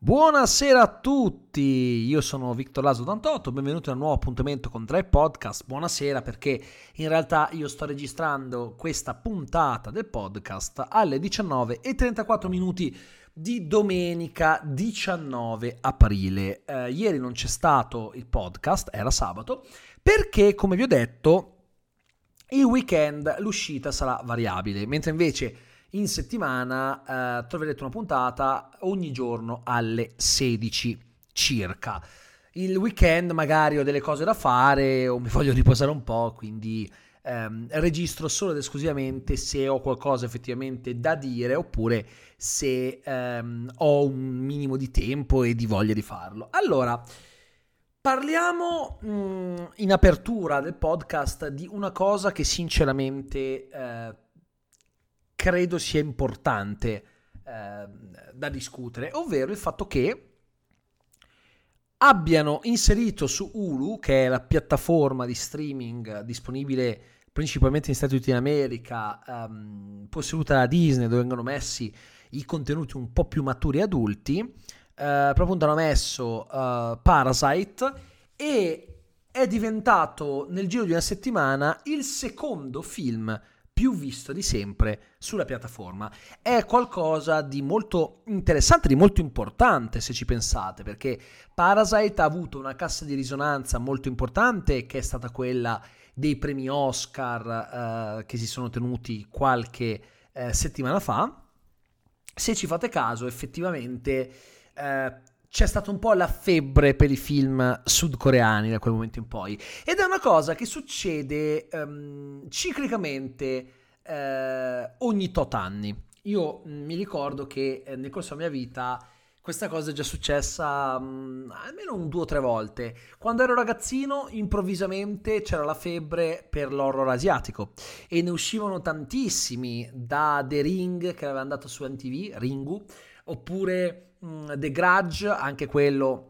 Buonasera 0.00 0.80
a 0.80 0.86
tutti, 1.00 2.06
io 2.06 2.20
sono 2.20 2.54
Victor 2.54 2.84
Laso 2.84 3.02
Dantotto, 3.02 3.50
benvenuti 3.50 3.88
a 3.88 3.94
un 3.94 3.98
nuovo 3.98 4.14
appuntamento 4.14 4.70
con 4.70 4.84
Drive 4.84 5.08
Podcast. 5.08 5.64
Buonasera 5.66 6.22
perché 6.22 6.62
in 6.94 7.08
realtà 7.08 7.48
io 7.50 7.66
sto 7.66 7.84
registrando 7.84 8.76
questa 8.78 9.16
puntata 9.16 9.90
del 9.90 10.06
podcast 10.06 10.86
alle 10.88 11.18
19.34 11.18 12.46
minuti 12.46 12.96
di 13.32 13.66
domenica 13.66 14.60
19 14.62 15.78
aprile. 15.80 16.62
Eh, 16.64 16.92
ieri 16.92 17.18
non 17.18 17.32
c'è 17.32 17.48
stato 17.48 18.12
il 18.14 18.26
podcast, 18.26 18.90
era 18.92 19.10
sabato, 19.10 19.66
perché 20.00 20.54
come 20.54 20.76
vi 20.76 20.82
ho 20.82 20.86
detto 20.86 21.54
il 22.50 22.62
weekend 22.62 23.34
l'uscita 23.40 23.90
sarà 23.90 24.22
variabile, 24.24 24.86
mentre 24.86 25.10
invece 25.10 25.56
in 25.92 26.08
settimana 26.08 27.40
eh, 27.40 27.46
troverete 27.46 27.82
una 27.82 27.90
puntata 27.90 28.70
ogni 28.80 29.12
giorno 29.12 29.62
alle 29.64 30.12
16 30.16 30.98
circa. 31.32 32.02
Il 32.52 32.76
weekend 32.76 33.30
magari 33.30 33.78
ho 33.78 33.84
delle 33.84 34.00
cose 34.00 34.24
da 34.24 34.34
fare 34.34 35.08
o 35.08 35.18
mi 35.18 35.28
voglio 35.30 35.52
riposare 35.52 35.90
un 35.90 36.02
po', 36.02 36.34
quindi 36.36 36.90
ehm, 37.22 37.68
registro 37.70 38.28
solo 38.28 38.52
ed 38.52 38.58
esclusivamente 38.58 39.36
se 39.36 39.68
ho 39.68 39.80
qualcosa 39.80 40.26
effettivamente 40.26 40.98
da 40.98 41.14
dire 41.14 41.54
oppure 41.54 42.06
se 42.36 43.00
ehm, 43.02 43.70
ho 43.76 44.04
un 44.04 44.18
minimo 44.18 44.76
di 44.76 44.90
tempo 44.90 45.44
e 45.44 45.54
di 45.54 45.66
voglia 45.66 45.94
di 45.94 46.02
farlo. 46.02 46.48
Allora, 46.50 47.00
parliamo 48.00 48.98
mh, 49.00 49.10
mm, 49.10 49.56
in 49.76 49.92
apertura 49.92 50.60
del 50.60 50.74
podcast 50.74 51.48
di 51.48 51.66
una 51.70 51.92
cosa 51.92 52.32
che 52.32 52.44
sinceramente... 52.44 53.68
Eh, 53.68 54.26
credo 55.38 55.78
sia 55.78 56.00
importante 56.00 57.04
eh, 57.44 57.88
da 58.34 58.48
discutere, 58.48 59.10
ovvero 59.12 59.52
il 59.52 59.56
fatto 59.56 59.86
che 59.86 60.30
abbiano 61.98 62.58
inserito 62.64 63.28
su 63.28 63.48
Hulu, 63.54 64.00
che 64.00 64.24
è 64.24 64.28
la 64.28 64.40
piattaforma 64.40 65.26
di 65.26 65.34
streaming 65.34 66.22
disponibile 66.22 67.00
principalmente 67.30 67.86
negli 67.86 67.96
Stati 67.96 68.14
Uniti 68.14 68.32
d'America, 68.32 69.46
um, 69.48 70.06
posseduta 70.10 70.54
da 70.54 70.66
Disney, 70.66 71.06
dove 71.06 71.20
vengono 71.20 71.44
messi 71.44 71.94
i 72.30 72.44
contenuti 72.44 72.96
un 72.96 73.12
po' 73.12 73.26
più 73.26 73.44
maturi 73.44 73.78
e 73.78 73.82
adulti, 73.82 74.40
uh, 74.40 74.54
proprio 74.96 75.52
hanno 75.52 75.74
messo 75.74 76.48
uh, 76.50 76.98
Parasite 77.00 77.92
e 78.34 79.02
è 79.30 79.46
diventato 79.46 80.48
nel 80.50 80.66
giro 80.66 80.82
di 80.82 80.90
una 80.90 81.00
settimana 81.00 81.78
il 81.84 82.02
secondo 82.02 82.82
film 82.82 83.40
più 83.78 83.94
visto 83.94 84.32
di 84.32 84.42
sempre 84.42 85.14
sulla 85.18 85.44
piattaforma. 85.44 86.10
È 86.42 86.64
qualcosa 86.64 87.42
di 87.42 87.62
molto 87.62 88.22
interessante, 88.26 88.88
di 88.88 88.96
molto 88.96 89.20
importante 89.20 90.00
se 90.00 90.12
ci 90.12 90.24
pensate, 90.24 90.82
perché 90.82 91.16
Parasite 91.54 92.20
ha 92.20 92.24
avuto 92.24 92.58
una 92.58 92.74
cassa 92.74 93.04
di 93.04 93.14
risonanza 93.14 93.78
molto 93.78 94.08
importante 94.08 94.84
che 94.84 94.98
è 94.98 95.00
stata 95.00 95.30
quella 95.30 95.80
dei 96.12 96.34
premi 96.34 96.68
Oscar 96.68 98.18
eh, 98.18 98.26
che 98.26 98.36
si 98.36 98.48
sono 98.48 98.68
tenuti 98.68 99.28
qualche 99.30 100.02
eh, 100.32 100.52
settimana 100.52 100.98
fa. 100.98 101.40
Se 102.34 102.56
ci 102.56 102.66
fate 102.66 102.88
caso, 102.88 103.28
effettivamente 103.28 104.32
eh, 104.74 105.12
c'è 105.50 105.66
stata 105.66 105.90
un 105.90 105.98
po' 105.98 106.12
la 106.12 106.28
febbre 106.28 106.94
per 106.94 107.10
i 107.10 107.16
film 107.16 107.80
sudcoreani 107.84 108.70
da 108.70 108.78
quel 108.78 108.94
momento 108.94 109.18
in 109.18 109.26
poi. 109.26 109.58
Ed 109.84 109.98
è 109.98 110.04
una 110.04 110.20
cosa 110.20 110.54
che 110.54 110.66
succede 110.66 111.68
um, 111.72 112.48
ciclicamente 112.48 113.72
uh, 114.06 115.04
ogni 115.06 115.30
tot 115.30 115.54
anni. 115.54 116.06
Io 116.22 116.62
mm, 116.66 116.84
mi 116.84 116.94
ricordo 116.94 117.46
che 117.46 117.82
eh, 117.86 117.96
nel 117.96 118.10
corso 118.10 118.34
della 118.34 118.48
mia 118.48 118.58
vita 118.58 118.98
questa 119.40 119.68
cosa 119.68 119.92
è 119.92 119.94
già 119.94 120.02
successa 120.02 121.00
mm, 121.00 121.50
almeno 121.50 121.94
un 121.94 122.10
due 122.10 122.20
o 122.20 122.26
tre 122.26 122.38
volte. 122.38 122.94
Quando 123.16 123.42
ero 123.42 123.54
ragazzino, 123.54 124.26
improvvisamente 124.28 125.40
c'era 125.40 125.64
la 125.64 125.72
febbre 125.72 126.46
per 126.48 126.70
l'horror 126.70 127.08
asiatico 127.08 127.72
e 128.10 128.20
ne 128.20 128.28
uscivano 128.28 128.82
tantissimi 128.82 129.88
da 129.94 130.44
The 130.46 130.60
Ring 130.60 131.14
che 131.14 131.24
aveva 131.24 131.40
andato 131.40 131.66
su 131.66 131.84
MTV, 131.84 132.36
Ringu, 132.36 132.84
oppure 133.28 134.14
mh, 134.18 134.28
mm, 134.28 134.52
The 134.58 134.70
Grudge, 134.70 135.28
anche 135.28 135.66
quello 135.66 136.24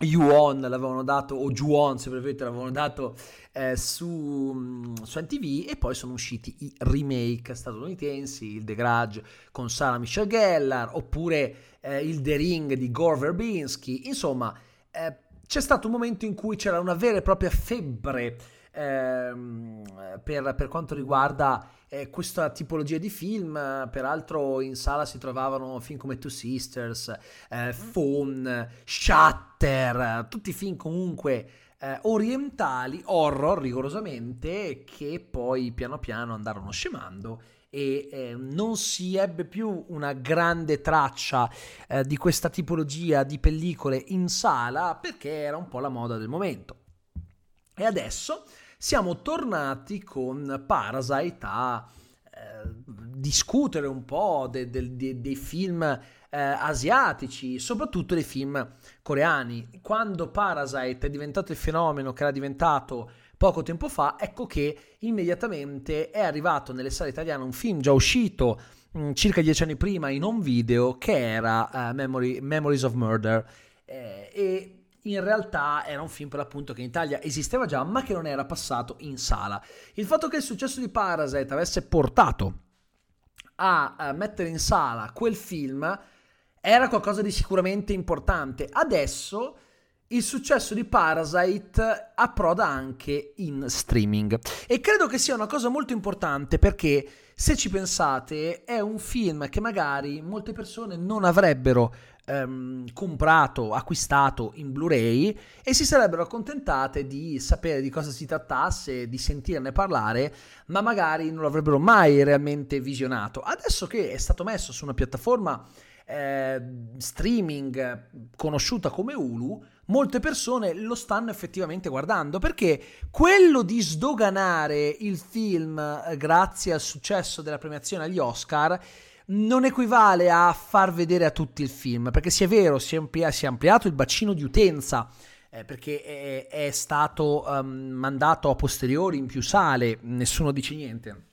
Yuon 0.00 0.60
l'avevano 0.60 1.02
dato, 1.02 1.36
o 1.36 1.50
Juon 1.50 1.98
se 1.98 2.10
preferite, 2.10 2.44
l'avevano 2.44 2.70
dato 2.70 3.16
eh, 3.52 3.76
su, 3.76 4.52
mm, 4.54 4.94
su 5.02 5.18
NTV 5.20 5.70
e 5.70 5.76
poi 5.76 5.94
sono 5.94 6.12
usciti 6.12 6.54
i 6.60 6.72
remake 6.78 7.54
statunitensi, 7.54 8.56
il 8.56 8.64
The 8.64 8.74
Grudge 8.74 9.24
con 9.52 9.70
Sarah 9.70 9.98
Michelle 9.98 10.26
Gellar, 10.26 10.90
oppure 10.92 11.56
eh, 11.80 12.06
il 12.06 12.20
The 12.20 12.36
Ring 12.36 12.72
di 12.74 12.90
Gore 12.90 13.18
Verbinski, 13.18 14.06
insomma 14.06 14.54
eh, 14.90 15.16
c'è 15.46 15.60
stato 15.60 15.86
un 15.86 15.92
momento 15.92 16.24
in 16.24 16.34
cui 16.34 16.56
c'era 16.56 16.80
una 16.80 16.94
vera 16.94 17.18
e 17.18 17.22
propria 17.22 17.50
febbre 17.50 18.36
ehm, 18.72 20.20
per, 20.22 20.54
per, 20.54 20.68
quanto 20.68 20.94
riguarda 20.94 21.68
eh, 21.88 22.10
questa 22.10 22.50
tipologia 22.50 22.98
di 22.98 23.10
film. 23.10 23.54
Peraltro 23.90 24.60
in 24.60 24.74
sala 24.74 25.04
si 25.04 25.18
trovavano 25.18 25.80
film 25.80 25.98
come 25.98 26.18
Two 26.18 26.30
Sisters, 26.30 27.12
eh, 27.48 27.74
Phone, 27.92 28.68
Shutter, 28.84 30.26
tutti 30.28 30.52
film 30.52 30.76
comunque 30.76 31.48
eh, 31.78 31.98
orientali, 32.02 33.00
horror 33.04 33.60
rigorosamente, 33.60 34.84
che 34.84 35.20
poi 35.20 35.72
piano 35.72 35.98
piano 35.98 36.34
andarono 36.34 36.70
scemando 36.70 37.42
e 37.76 38.08
eh, 38.10 38.34
non 38.38 38.78
si 38.78 39.16
ebbe 39.16 39.44
più 39.44 39.84
una 39.88 40.14
grande 40.14 40.80
traccia 40.80 41.50
eh, 41.86 42.04
di 42.04 42.16
questa 42.16 42.48
tipologia 42.48 43.22
di 43.22 43.38
pellicole 43.38 44.02
in 44.06 44.28
sala 44.28 44.98
perché 44.98 45.42
era 45.42 45.58
un 45.58 45.68
po' 45.68 45.80
la 45.80 45.90
moda 45.90 46.16
del 46.16 46.28
momento. 46.28 46.76
E 47.74 47.84
adesso 47.84 48.44
siamo 48.78 49.20
tornati 49.20 50.02
con 50.02 50.64
Parasite 50.66 51.38
a 51.46 51.86
eh, 52.24 52.72
discutere 52.86 53.86
un 53.86 54.06
po' 54.06 54.48
de, 54.50 54.70
de, 54.70 54.96
de, 54.96 55.20
dei 55.20 55.36
film 55.36 55.82
eh, 55.82 56.00
asiatici, 56.30 57.58
soprattutto 57.58 58.14
dei 58.14 58.22
film 58.22 58.74
coreani. 59.02 59.80
Quando 59.82 60.30
Parasite 60.30 61.08
è 61.08 61.10
diventato 61.10 61.52
il 61.52 61.58
fenomeno 61.58 62.14
che 62.14 62.22
era 62.22 62.32
diventato 62.32 63.10
poco 63.36 63.62
tempo 63.62 63.88
fa, 63.88 64.16
ecco 64.18 64.46
che 64.46 64.96
immediatamente 65.00 66.10
è 66.10 66.22
arrivato 66.22 66.72
nelle 66.72 66.90
sale 66.90 67.10
italiane 67.10 67.44
un 67.44 67.52
film 67.52 67.80
già 67.80 67.92
uscito 67.92 68.60
mm, 68.96 69.12
circa 69.12 69.42
dieci 69.42 69.62
anni 69.62 69.76
prima 69.76 70.08
in 70.08 70.22
un 70.22 70.40
video 70.40 70.96
che 70.98 71.16
era 71.16 71.68
uh, 71.70 71.94
Memory, 71.94 72.40
Memories 72.40 72.82
of 72.82 72.92
Murder. 72.94 73.48
Eh, 73.84 74.30
e 74.32 74.84
in 75.02 75.22
realtà 75.22 75.84
era 75.86 76.02
un 76.02 76.08
film 76.08 76.28
per 76.28 76.40
l'appunto 76.40 76.72
che 76.72 76.80
in 76.80 76.88
Italia 76.88 77.22
esisteva 77.22 77.66
già, 77.66 77.84
ma 77.84 78.02
che 78.02 78.12
non 78.12 78.26
era 78.26 78.44
passato 78.44 78.96
in 79.00 79.18
sala. 79.18 79.62
Il 79.94 80.06
fatto 80.06 80.28
che 80.28 80.36
il 80.36 80.42
successo 80.42 80.80
di 80.80 80.88
Parasite 80.88 81.52
avesse 81.52 81.82
portato 81.82 82.60
a, 83.56 83.94
a 83.96 84.12
mettere 84.12 84.48
in 84.48 84.58
sala 84.58 85.12
quel 85.12 85.34
film 85.34 85.98
era 86.60 86.88
qualcosa 86.88 87.22
di 87.22 87.30
sicuramente 87.30 87.92
importante. 87.92 88.68
Adesso 88.68 89.56
il 90.08 90.22
successo 90.22 90.74
di 90.74 90.84
Parasite 90.84 92.12
approda 92.14 92.66
anche 92.66 93.32
in 93.36 93.64
streaming 93.68 94.38
e 94.68 94.80
credo 94.80 95.06
che 95.06 95.18
sia 95.18 95.34
una 95.34 95.46
cosa 95.46 95.68
molto 95.68 95.92
importante 95.92 96.58
perché 96.58 97.08
se 97.34 97.56
ci 97.56 97.68
pensate 97.68 98.64
è 98.64 98.78
un 98.78 98.98
film 98.98 99.48
che 99.48 99.60
magari 99.60 100.22
molte 100.22 100.52
persone 100.52 100.96
non 100.96 101.24
avrebbero 101.24 101.92
ehm, 102.24 102.92
comprato, 102.92 103.74
acquistato 103.74 104.52
in 104.54 104.72
Blu-ray 104.72 105.36
e 105.62 105.74
si 105.74 105.84
sarebbero 105.84 106.22
accontentate 106.22 107.06
di 107.06 107.40
sapere 107.40 107.80
di 107.80 107.90
cosa 107.90 108.10
si 108.10 108.26
trattasse, 108.26 109.08
di 109.08 109.18
sentirne 109.18 109.72
parlare, 109.72 110.32
ma 110.66 110.80
magari 110.80 111.30
non 111.32 111.42
l'avrebbero 111.42 111.78
mai 111.78 112.22
realmente 112.22 112.80
visionato. 112.80 113.40
Adesso 113.40 113.86
che 113.86 114.12
è 114.12 114.18
stato 114.18 114.44
messo 114.44 114.72
su 114.72 114.84
una 114.84 114.94
piattaforma 114.94 115.66
eh, 116.06 116.62
streaming 116.98 118.34
conosciuta 118.36 118.90
come 118.90 119.14
Hulu, 119.14 119.64
molte 119.86 120.20
persone 120.20 120.72
lo 120.74 120.94
stanno 120.94 121.30
effettivamente 121.30 121.88
guardando 121.88 122.38
perché 122.38 122.82
quello 123.10 123.62
di 123.62 123.80
sdoganare 123.80 124.88
il 124.88 125.18
film 125.18 125.78
eh, 125.78 126.16
grazie 126.16 126.72
al 126.72 126.80
successo 126.80 127.42
della 127.42 127.58
premiazione 127.58 128.04
agli 128.04 128.18
Oscar 128.18 128.80
non 129.26 129.64
equivale 129.64 130.30
a 130.30 130.52
far 130.52 130.92
vedere 130.92 131.24
a 131.24 131.30
tutti 131.30 131.62
il 131.62 131.68
film, 131.68 132.10
perché 132.12 132.30
se 132.30 132.44
è 132.44 132.48
vero, 132.48 132.78
si 132.78 132.94
è, 132.94 132.98
amplia- 132.98 133.30
si 133.30 133.44
è 133.44 133.48
ampliato 133.48 133.88
il 133.88 133.92
bacino 133.92 134.32
di 134.32 134.44
utenza, 134.44 135.10
eh, 135.50 135.64
perché 135.64 136.00
è, 136.02 136.46
è 136.46 136.70
stato 136.70 137.44
um, 137.44 137.66
mandato 137.66 138.50
a 138.50 138.54
posteriori 138.54 139.16
in 139.16 139.26
più 139.26 139.42
sale, 139.42 139.98
nessuno 140.02 140.52
dice 140.52 140.74
niente. 140.74 141.24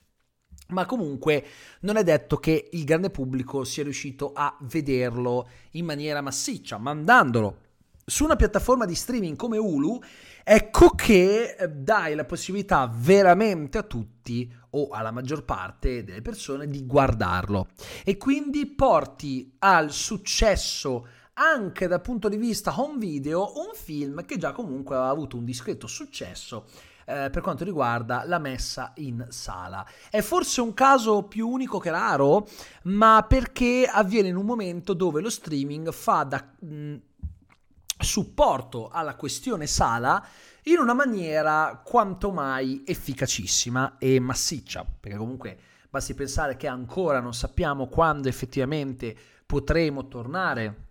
Ma 0.68 0.86
comunque 0.86 1.44
non 1.80 1.96
è 1.96 2.02
detto 2.02 2.38
che 2.38 2.70
il 2.72 2.84
grande 2.84 3.10
pubblico 3.10 3.64
sia 3.64 3.84
riuscito 3.84 4.32
a 4.34 4.56
vederlo 4.62 5.48
in 5.72 5.84
maniera 5.84 6.20
massiccia, 6.20 6.78
mandandolo 6.78 7.63
su 8.04 8.24
una 8.24 8.36
piattaforma 8.36 8.84
di 8.84 8.94
streaming 8.94 9.36
come 9.36 9.58
Hulu, 9.58 10.00
ecco 10.42 10.90
che 10.90 11.56
eh, 11.58 11.68
dai 11.68 12.14
la 12.14 12.24
possibilità 12.24 12.90
veramente 12.92 13.78
a 13.78 13.82
tutti 13.82 14.52
o 14.70 14.88
alla 14.90 15.10
maggior 15.10 15.44
parte 15.44 16.04
delle 16.04 16.22
persone 16.22 16.68
di 16.68 16.84
guardarlo 16.84 17.68
e 18.04 18.16
quindi 18.16 18.66
porti 18.66 19.54
al 19.60 19.90
successo 19.92 21.06
anche 21.34 21.88
dal 21.88 22.00
punto 22.00 22.28
di 22.28 22.36
vista 22.36 22.78
home 22.78 22.98
video 22.98 23.52
un 23.56 23.70
film 23.74 24.24
che 24.24 24.36
già 24.36 24.52
comunque 24.52 24.96
aveva 24.96 25.10
avuto 25.10 25.36
un 25.36 25.44
discreto 25.44 25.86
successo 25.86 26.66
eh, 27.06 27.28
per 27.30 27.42
quanto 27.42 27.64
riguarda 27.64 28.24
la 28.26 28.38
messa 28.38 28.92
in 28.96 29.26
sala. 29.28 29.86
È 30.10 30.20
forse 30.20 30.60
un 30.60 30.74
caso 30.74 31.24
più 31.24 31.48
unico 31.48 31.78
che 31.78 31.90
raro, 31.90 32.46
ma 32.84 33.24
perché 33.28 33.88
avviene 33.90 34.28
in 34.28 34.36
un 34.36 34.46
momento 34.46 34.94
dove 34.94 35.20
lo 35.20 35.30
streaming 35.30 35.92
fa 35.92 36.22
da 36.24 36.52
mh, 36.60 36.94
supporto 38.04 38.88
alla 38.88 39.16
questione 39.16 39.66
sala 39.66 40.24
in 40.64 40.78
una 40.78 40.94
maniera 40.94 41.82
quanto 41.84 42.30
mai 42.30 42.82
efficacissima 42.86 43.98
e 43.98 44.18
massiccia, 44.20 44.84
perché 44.84 45.16
comunque 45.16 45.58
basti 45.90 46.14
pensare 46.14 46.56
che 46.56 46.66
ancora 46.66 47.20
non 47.20 47.34
sappiamo 47.34 47.86
quando 47.86 48.28
effettivamente 48.28 49.16
potremo 49.46 50.08
tornare 50.08 50.82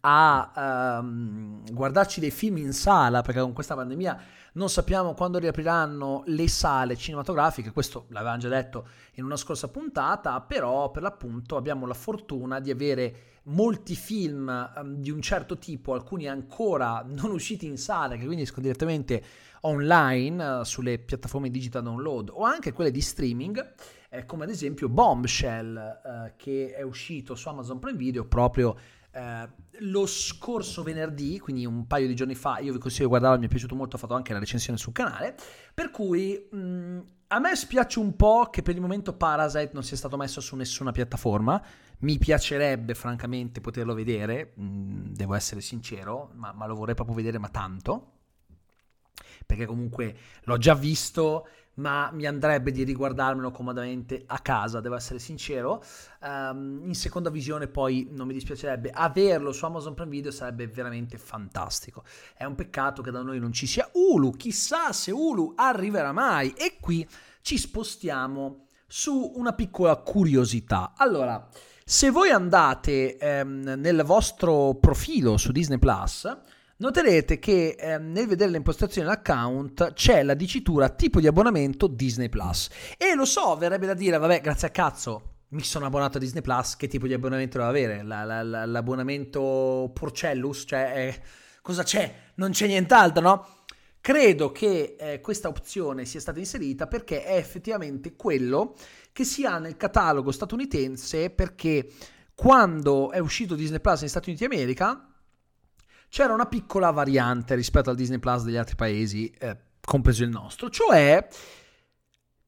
a 0.00 1.00
um, 1.00 1.62
guardarci 1.70 2.20
dei 2.20 2.30
film 2.30 2.58
in 2.58 2.72
sala, 2.72 3.22
perché 3.22 3.40
con 3.40 3.52
questa 3.52 3.74
pandemia 3.74 4.22
non 4.54 4.68
sappiamo 4.68 5.14
quando 5.14 5.38
riapriranno 5.38 6.22
le 6.26 6.48
sale 6.48 6.96
cinematografiche, 6.96 7.72
questo 7.72 8.06
l'avevamo 8.10 8.38
già 8.38 8.48
detto 8.48 8.88
in 9.14 9.24
una 9.24 9.36
scorsa 9.36 9.68
puntata, 9.68 10.40
però 10.42 10.90
per 10.90 11.02
l'appunto 11.02 11.56
abbiamo 11.56 11.86
la 11.86 11.94
fortuna 11.94 12.60
di 12.60 12.70
avere 12.70 13.33
molti 13.44 13.94
film 13.94 14.70
um, 14.76 14.96
di 14.96 15.10
un 15.10 15.20
certo 15.20 15.58
tipo, 15.58 15.94
alcuni 15.94 16.28
ancora 16.28 17.04
non 17.06 17.30
usciti 17.30 17.66
in 17.66 17.76
sala, 17.76 18.16
che 18.16 18.24
quindi 18.24 18.42
escono 18.42 18.62
direttamente 18.62 19.22
online 19.62 20.58
uh, 20.58 20.62
sulle 20.62 20.98
piattaforme 20.98 21.50
digital 21.50 21.82
download 21.82 22.30
o 22.32 22.44
anche 22.44 22.72
quelle 22.72 22.90
di 22.90 23.00
streaming, 23.00 23.74
eh, 24.10 24.24
come 24.26 24.44
ad 24.44 24.50
esempio 24.50 24.88
Bombshell, 24.88 26.00
uh, 26.04 26.32
che 26.36 26.74
è 26.74 26.82
uscito 26.82 27.34
su 27.34 27.48
Amazon 27.48 27.78
Prime 27.78 27.98
Video 27.98 28.24
proprio 28.24 28.76
eh, 29.14 29.48
lo 29.78 30.06
scorso 30.06 30.82
venerdì, 30.82 31.38
quindi 31.38 31.64
un 31.64 31.86
paio 31.86 32.08
di 32.08 32.16
giorni 32.16 32.34
fa, 32.34 32.58
io 32.58 32.72
vi 32.72 32.78
consiglio 32.78 33.04
di 33.04 33.10
guardarlo, 33.10 33.38
mi 33.38 33.46
è 33.46 33.48
piaciuto 33.48 33.76
molto, 33.76 33.94
ho 33.94 33.98
fatto 33.98 34.14
anche 34.14 34.32
la 34.32 34.40
recensione 34.40 34.76
sul 34.76 34.92
canale, 34.92 35.36
per 35.72 35.90
cui 35.90 36.48
mh, 36.50 36.56
mm, 36.56 37.00
a 37.28 37.38
me 37.38 37.54
spiace 37.54 38.00
un 38.00 38.16
po' 38.16 38.48
che 38.50 38.62
per 38.62 38.74
il 38.74 38.80
momento 38.80 39.12
Parasite 39.12 39.70
non 39.72 39.84
sia 39.84 39.96
stato 39.96 40.16
messo 40.16 40.40
su 40.40 40.56
nessuna 40.56 40.90
piattaforma, 40.90 41.62
mi 42.00 42.18
piacerebbe 42.18 42.94
francamente 42.94 43.60
poterlo 43.60 43.94
vedere, 43.94 44.52
mh, 44.56 44.64
mm, 44.64 45.04
devo 45.12 45.34
essere 45.34 45.60
sincero, 45.60 46.30
ma, 46.34 46.52
ma 46.52 46.66
lo 46.66 46.74
vorrei 46.74 46.94
proprio 46.94 47.14
vedere, 47.14 47.38
ma 47.38 47.48
tanto, 47.48 48.12
perché 49.46 49.64
comunque 49.64 50.16
l'ho 50.42 50.58
già 50.58 50.74
visto 50.74 51.46
ma 51.74 52.10
mi 52.12 52.26
andrebbe 52.26 52.70
di 52.70 52.84
riguardarmelo 52.84 53.50
comodamente 53.50 54.22
a 54.26 54.38
casa, 54.38 54.80
devo 54.80 54.96
essere 54.96 55.18
sincero. 55.18 55.82
Um, 56.20 56.82
in 56.84 56.94
seconda 56.94 57.30
visione 57.30 57.66
poi 57.66 58.08
non 58.10 58.26
mi 58.26 58.32
dispiacerebbe 58.32 58.90
averlo 58.90 59.52
su 59.52 59.64
Amazon 59.64 59.94
Prime 59.94 60.10
Video, 60.10 60.30
sarebbe 60.30 60.66
veramente 60.66 61.18
fantastico. 61.18 62.04
È 62.36 62.44
un 62.44 62.54
peccato 62.54 63.02
che 63.02 63.10
da 63.10 63.22
noi 63.22 63.38
non 63.38 63.52
ci 63.52 63.66
sia 63.66 63.88
Hulu, 63.92 64.32
chissà 64.32 64.92
se 64.92 65.10
Hulu 65.10 65.54
arriverà 65.56 66.12
mai. 66.12 66.50
E 66.50 66.78
qui 66.80 67.06
ci 67.40 67.58
spostiamo 67.58 68.66
su 68.86 69.32
una 69.36 69.52
piccola 69.52 69.96
curiosità. 69.96 70.92
Allora, 70.96 71.48
se 71.84 72.10
voi 72.10 72.30
andate 72.30 73.18
ehm, 73.18 73.74
nel 73.76 74.02
vostro 74.04 74.74
profilo 74.80 75.36
su 75.36 75.52
Disney 75.52 75.78
Plus, 75.78 76.26
noterete 76.84 77.38
che 77.38 77.76
eh, 77.78 77.98
nel 77.98 78.26
vedere 78.26 78.50
le 78.50 78.58
impostazioni 78.58 79.08
dell'account 79.08 79.94
c'è 79.94 80.22
la 80.22 80.34
dicitura 80.34 80.90
tipo 80.90 81.18
di 81.18 81.26
abbonamento 81.26 81.86
Disney 81.86 82.28
Plus. 82.28 82.68
E 82.98 83.14
lo 83.14 83.24
so, 83.24 83.56
verrebbe 83.56 83.86
da 83.86 83.94
dire, 83.94 84.18
vabbè, 84.18 84.40
grazie 84.42 84.68
a 84.68 84.70
cazzo, 84.70 85.36
mi 85.48 85.62
sono 85.62 85.86
abbonato 85.86 86.18
a 86.18 86.20
Disney 86.20 86.42
Plus, 86.42 86.76
che 86.76 86.86
tipo 86.86 87.06
di 87.06 87.14
abbonamento 87.14 87.56
devo 87.56 87.70
avere? 87.70 88.02
La, 88.02 88.24
la, 88.24 88.42
la, 88.42 88.66
l'abbonamento 88.66 89.90
Porcellus? 89.94 90.64
Cioè, 90.66 90.92
eh, 90.94 91.22
cosa 91.62 91.82
c'è? 91.82 92.14
Non 92.34 92.50
c'è 92.50 92.66
nient'altro, 92.66 93.22
no? 93.22 93.46
Credo 94.00 94.52
che 94.52 94.96
eh, 94.98 95.20
questa 95.22 95.48
opzione 95.48 96.04
sia 96.04 96.20
stata 96.20 96.38
inserita 96.38 96.86
perché 96.86 97.24
è 97.24 97.36
effettivamente 97.36 98.14
quello 98.14 98.76
che 99.10 99.24
si 99.24 99.46
ha 99.46 99.58
nel 99.58 99.78
catalogo 99.78 100.30
statunitense 100.30 101.30
perché 101.30 101.90
quando 102.34 103.10
è 103.10 103.18
uscito 103.20 103.54
Disney 103.54 103.80
Plus 103.80 104.00
negli 104.00 104.10
Stati 104.10 104.28
Uniti 104.28 104.46
d'America 104.46 105.08
c'era 106.14 106.32
una 106.32 106.46
piccola 106.46 106.92
variante 106.92 107.56
rispetto 107.56 107.90
al 107.90 107.96
Disney 107.96 108.20
Plus 108.20 108.44
degli 108.44 108.54
altri 108.54 108.76
paesi, 108.76 109.28
eh, 109.36 109.56
compreso 109.80 110.22
il 110.22 110.30
nostro, 110.30 110.70
cioè 110.70 111.26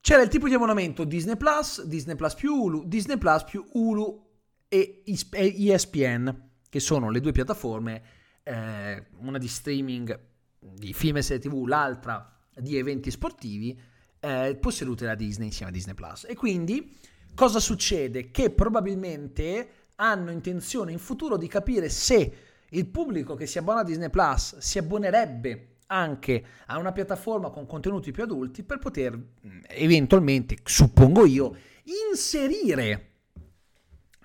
c'era 0.01 0.23
il 0.23 0.29
tipo 0.29 0.47
di 0.47 0.55
abbonamento 0.55 1.03
Disney 1.03 1.37
Plus, 1.37 1.83
Disney 1.83 2.15
Plus 2.15 2.35
più 2.35 2.55
Hulu, 2.55 2.85
Disney 2.87 3.19
Plus 3.19 3.43
più 3.43 3.67
Hulu 3.73 4.25
e 4.69 5.03
ESPN, 5.05 6.51
che 6.69 6.79
sono 6.79 7.11
le 7.11 7.19
due 7.19 7.33
piattaforme, 7.33 8.03
eh, 8.45 9.07
una 9.17 9.39
di 9.39 9.49
streaming 9.49 10.17
di 10.61 10.93
film 10.93 11.17
e 11.17 11.23
serie 11.23 11.43
tv, 11.43 11.65
l'altra 11.67 12.39
di 12.55 12.77
eventi 12.77 13.11
sportivi, 13.11 13.77
eh, 14.21 14.57
possedute 14.61 15.07
da 15.07 15.17
Disney 15.17 15.49
insieme 15.49 15.73
a 15.73 15.75
Disney 15.75 15.97
Plus. 15.97 16.25
E 16.29 16.37
quindi 16.37 16.97
cosa 17.35 17.59
succede? 17.59 18.31
Che 18.31 18.51
probabilmente 18.51 19.71
hanno 19.97 20.31
intenzione 20.31 20.93
in 20.93 21.01
futuro 21.01 21.37
di 21.37 21.49
capire 21.49 21.89
se 21.89 22.46
il 22.71 22.87
pubblico 22.87 23.35
che 23.35 23.47
si 23.47 23.59
abbona 23.59 23.81
a 23.81 23.85
Disney 23.85 24.11
Plus 24.11 24.59
si 24.59 24.79
abbonerebbe 24.79 25.77
anche 25.89 26.45
a 26.67 26.79
una 26.79 26.93
piattaforma 26.93 27.51
con 27.51 27.67
contenuti 27.67 28.11
più 28.11 28.25
adulti 28.25 28.63
per 28.63 28.79
poter 28.79 29.17
mm, 29.17 29.61
eventualmente, 29.69 30.57
suppongo 30.65 31.25
io, 31.27 31.57
inserire 32.11 33.11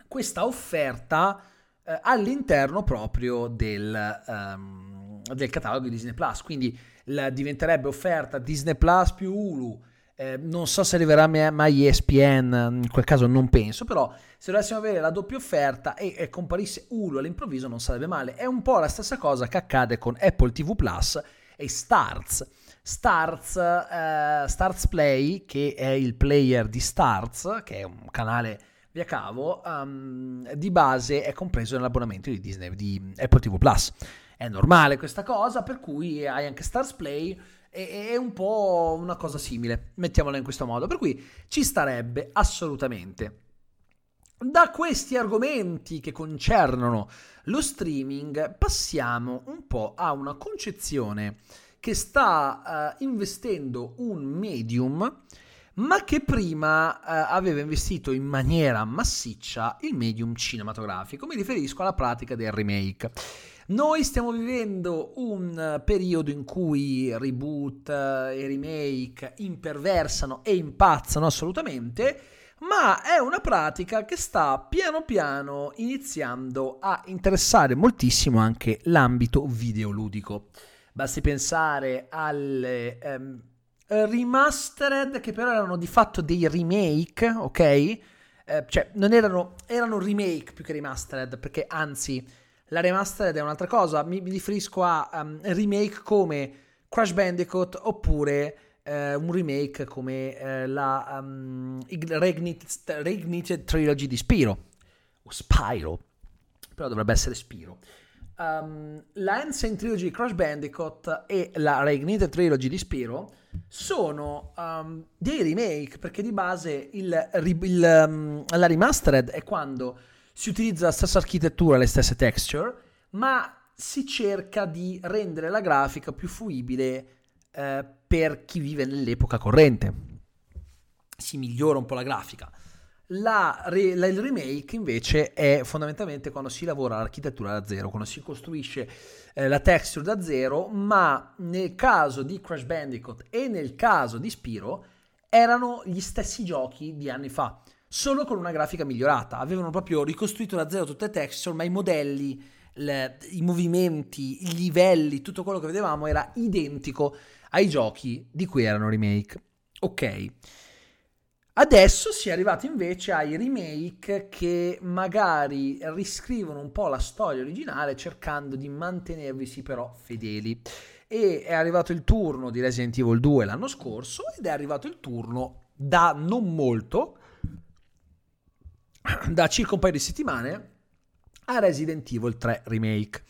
questa 0.08 0.46
offerta 0.46 1.42
eh, 1.84 2.00
all'interno 2.02 2.84
proprio 2.84 3.48
del, 3.48 4.22
um, 4.28 5.22
del, 5.22 5.50
catalogo 5.50 5.86
di 5.86 5.92
Disney 5.92 6.14
Plus. 6.14 6.42
Quindi 6.42 6.78
la, 7.06 7.30
diventerebbe 7.30 7.88
offerta 7.88 8.40
Disney 8.40 8.76
Plus 8.76 9.14
più 9.14 9.34
Hulu 9.34 9.82
eh, 10.22 10.38
non 10.38 10.68
so 10.68 10.84
se 10.84 10.98
arriverà 10.98 11.26
mai 11.26 11.88
ESPN, 11.88 12.82
in 12.84 12.90
quel 12.92 13.06
caso 13.06 13.26
non 13.26 13.50
penso, 13.50 13.86
però 13.86 14.14
se 14.38 14.52
dovessimo 14.52 14.78
avere 14.78 15.00
la 15.00 15.10
doppia 15.10 15.36
offerta 15.36 15.96
e, 15.96 16.14
e 16.16 16.30
comparisse 16.30 16.86
Hulu 16.90 17.18
all'improvviso 17.18 17.68
non 17.68 17.80
sarebbe 17.80 18.06
male. 18.06 18.36
È 18.36 18.46
un 18.46 18.62
po' 18.62 18.78
la 18.78 18.88
stessa 18.88 19.18
cosa 19.18 19.48
che 19.48 19.58
accade 19.58 19.98
con 19.98 20.16
Apple 20.22 20.52
TV 20.52 20.76
Plus 20.76 21.20
e 21.56 21.68
Starz. 21.68 22.48
Starz, 22.84 23.56
eh, 23.56 24.46
Starz 24.48 24.88
Play, 24.90 25.46
che 25.46 25.74
è 25.76 25.90
il 25.90 26.14
player 26.14 26.68
di 26.68 26.80
Starz, 26.80 27.62
che 27.64 27.78
è 27.78 27.84
un 27.84 28.06
canale 28.12 28.60
via 28.92 29.06
cavo, 29.06 29.62
um, 29.66 30.54
di 30.54 30.70
base 30.70 31.24
è 31.24 31.34
compreso 31.34 31.76
nell'abbonamento 31.78 32.30
di 32.30 32.40
Disney, 32.40 32.76
di 32.76 33.14
Apple 33.18 33.40
TV 33.40 33.58
Plus. 33.58 33.92
È 34.38 34.48
normale 34.48 34.98
questa 34.98 35.24
cosa, 35.24 35.64
per 35.64 35.80
cui 35.80 36.28
hai 36.28 36.46
anche 36.46 36.62
Starz 36.62 36.94
Play 36.94 37.40
è 37.72 38.18
un 38.18 38.34
po' 38.34 38.98
una 39.00 39.16
cosa 39.16 39.38
simile, 39.38 39.92
mettiamola 39.96 40.38
in 40.38 40.44
questo 40.44 40.66
modo, 40.66 40.88
per 40.88 40.98
cui 40.98 41.24
ci 41.48 41.64
starebbe 41.64 42.30
assolutamente. 42.34 43.40
Da 44.38 44.72
questi 44.72 45.16
argomenti 45.16 46.00
che 46.00 46.12
concernono 46.12 47.10
lo 47.46 47.62
streaming 47.62 48.58
passiamo 48.58 49.44
un 49.46 49.66
po' 49.68 49.94
a 49.96 50.12
una 50.12 50.34
concezione 50.34 51.38
che 51.80 51.94
sta 51.94 52.96
uh, 53.00 53.04
investendo 53.04 53.94
un 53.98 54.24
medium 54.24 55.20
ma 55.76 56.04
che 56.04 56.22
prima 56.22 56.98
uh, 56.98 57.02
aveva 57.34 57.62
investito 57.62 58.12
in 58.12 58.26
maniera 58.26 58.84
massiccia 58.84 59.78
il 59.82 59.96
medium 59.96 60.36
cinematografico. 60.36 61.26
Mi 61.26 61.36
riferisco 61.36 61.82
alla 61.82 61.94
pratica 61.94 62.36
del 62.36 62.52
remake. 62.52 63.12
Noi 63.72 64.04
stiamo 64.04 64.34
vivendo 64.34 65.14
un 65.16 65.82
periodo 65.86 66.30
in 66.30 66.44
cui 66.44 67.18
reboot 67.18 67.88
e 67.88 68.46
remake 68.46 69.36
imperversano 69.38 70.44
e 70.44 70.56
impazzano 70.58 71.26
assolutamente, 71.26 72.22
ma 72.70 73.02
è 73.02 73.18
una 73.20 73.40
pratica 73.40 74.04
che 74.04 74.18
sta 74.18 74.60
piano 74.60 75.04
piano 75.04 75.72
iniziando 75.78 76.80
a 76.82 77.02
interessare 77.06 77.74
moltissimo 77.76 78.40
anche 78.40 78.82
l'ambito 78.84 79.46
videoludico. 79.46 80.50
Basti 80.92 81.22
pensare 81.22 82.08
alle 82.10 82.98
um, 83.02 83.42
remastered 83.88 85.22
che 85.22 85.32
però 85.32 85.54
erano 85.54 85.78
di 85.78 85.88
fatto 85.88 86.22
dei 86.22 86.46
remake, 86.50 87.30
ok? 87.30 87.60
Eh, 87.60 88.66
cioè 88.68 88.90
non 88.96 89.14
erano, 89.14 89.56
erano 89.66 89.98
remake 89.98 90.52
più 90.52 90.66
che 90.66 90.74
remastered 90.74 91.40
perché 91.40 91.64
anzi 91.70 92.40
la 92.72 92.80
remastered 92.80 93.36
è 93.36 93.42
un'altra 93.42 93.68
cosa, 93.68 94.04
mi, 94.04 94.22
mi 94.22 94.30
riferisco 94.30 94.84
a 94.84 95.10
um, 95.14 95.40
remake 95.42 96.02
come 96.04 96.54
Crash 96.88 97.12
Bandicoot 97.12 97.78
oppure 97.82 98.58
uh, 98.84 98.92
un 99.22 99.32
remake 99.32 99.84
come 99.86 100.36
uh, 100.40 100.70
la 100.70 101.20
um, 101.20 101.80
Reignited, 101.90 103.02
Reignited 103.04 103.66
Trilogy 103.66 104.08
di 104.08 104.16
Spiro, 104.16 104.58
o 105.22 105.30
Spyro, 105.30 106.00
però 106.74 106.88
dovrebbe 106.88 107.12
essere 107.12 107.36
Spiro. 107.36 107.80
Um, 108.38 109.04
la 109.14 109.42
Ancient 109.42 109.78
Trilogy 109.78 110.06
di 110.06 110.12
Crash 110.12 110.34
Bandicoot 110.34 111.26
e 111.28 111.52
la 111.56 111.84
Reignited 111.84 112.30
Trilogy 112.30 112.70
di 112.70 112.78
Spiro 112.78 113.34
sono 113.68 114.54
um, 114.56 115.06
dei 115.18 115.44
remake 115.44 116.00
perché 116.00 116.22
di 116.22 116.32
base 116.32 116.90
il, 116.94 117.30
il, 117.44 118.06
um, 118.08 118.46
la 118.48 118.66
remastered 118.66 119.30
è 119.30 119.44
quando 119.44 120.00
si 120.42 120.50
utilizza 120.50 120.86
la 120.86 120.92
stessa 120.92 121.20
architettura, 121.20 121.78
le 121.78 121.86
stesse 121.86 122.16
texture, 122.16 122.74
ma 123.12 123.70
si 123.76 124.08
cerca 124.08 124.66
di 124.66 125.00
rendere 125.04 125.52
la 125.52 125.62
grafica 125.62 126.14
più 126.14 126.28
fruibile 126.28 127.06
eh, 127.52 127.86
per 128.08 128.46
chi 128.46 128.60
vive 128.60 128.86
nell'epoca 128.86 129.38
corrente. 129.38 129.94
Si 131.16 131.38
migliora 131.38 131.78
un 131.78 131.86
po' 131.86 131.94
la 131.94 132.02
grafica. 132.02 132.52
La, 133.10 133.68
la, 133.68 134.08
il 134.08 134.20
remake 134.20 134.76
invece 134.76 135.34
è 135.34 135.62
fondamentalmente 135.64 136.32
quando 136.32 136.50
si 136.50 136.66
lavora 136.66 136.98
l'architettura 136.98 137.60
da 137.60 137.68
zero, 137.68 137.90
quando 137.90 138.08
si 138.08 138.20
costruisce 138.24 138.90
eh, 139.36 139.48
la 139.48 139.60
texture 139.60 140.04
da 140.04 140.20
zero, 140.24 140.70
ma 140.70 141.36
nel 141.38 141.76
caso 141.76 142.24
di 142.24 142.42
Crash 142.42 142.64
Bandicoot 142.64 143.26
e 143.30 143.48
nel 143.48 143.76
caso 143.76 144.18
di 144.18 144.32
Spiro 144.32 144.86
erano 145.30 145.84
gli 145.86 146.00
stessi 146.00 146.44
giochi 146.44 146.98
di 146.98 147.12
anni 147.12 147.30
fa, 147.30 147.62
solo 147.94 148.24
con 148.24 148.38
una 148.38 148.52
grafica 148.52 148.86
migliorata. 148.86 149.38
Avevano 149.38 149.70
proprio 149.70 150.06
ricostruito 150.06 150.56
da 150.56 150.70
zero 150.70 150.86
tutte 150.86 151.08
le 151.08 151.12
texture, 151.12 151.54
ma 151.54 151.64
i 151.64 151.70
modelli, 151.70 152.42
le, 152.76 153.18
i 153.32 153.42
movimenti, 153.42 154.48
i 154.48 154.56
livelli, 154.56 155.22
tutto 155.22 155.44
quello 155.44 155.60
che 155.60 155.68
vedevamo 155.68 156.08
era 156.08 156.32
identico 156.36 157.18
ai 157.50 157.68
giochi 157.68 158.26
di 158.32 158.46
cui 158.46 158.64
erano 158.64 158.88
remake. 158.88 159.42
Ok. 159.82 160.26
Adesso 161.54 162.14
si 162.14 162.30
è 162.30 162.32
arrivati 162.32 162.66
invece 162.66 163.12
ai 163.12 163.36
remake 163.36 164.30
che 164.30 164.80
magari 164.84 165.80
riscrivono 165.82 166.62
un 166.62 166.72
po' 166.72 166.88
la 166.88 166.98
storia 166.98 167.42
originale 167.42 167.98
cercando 167.98 168.56
di 168.56 168.70
mantenervisi 168.70 169.64
però 169.64 169.94
fedeli. 169.94 170.62
E 171.08 171.44
è 171.44 171.54
arrivato 171.54 171.92
il 171.92 172.06
turno 172.06 172.52
di 172.52 172.62
Resident 172.62 172.98
Evil 172.98 173.20
2 173.20 173.44
l'anno 173.44 173.68
scorso 173.68 174.24
ed 174.38 174.46
è 174.46 174.50
arrivato 174.50 174.88
il 174.88 175.02
turno 175.02 175.72
da 175.76 176.14
non 176.16 176.56
molto, 176.56 177.18
da 179.30 179.48
circa 179.48 179.74
un 179.74 179.80
paio 179.80 179.94
di 179.94 180.00
settimane, 180.00 180.70
a 181.46 181.60
Resident 181.60 182.10
Evil 182.12 182.38
3 182.38 182.64
Remake, 182.66 183.24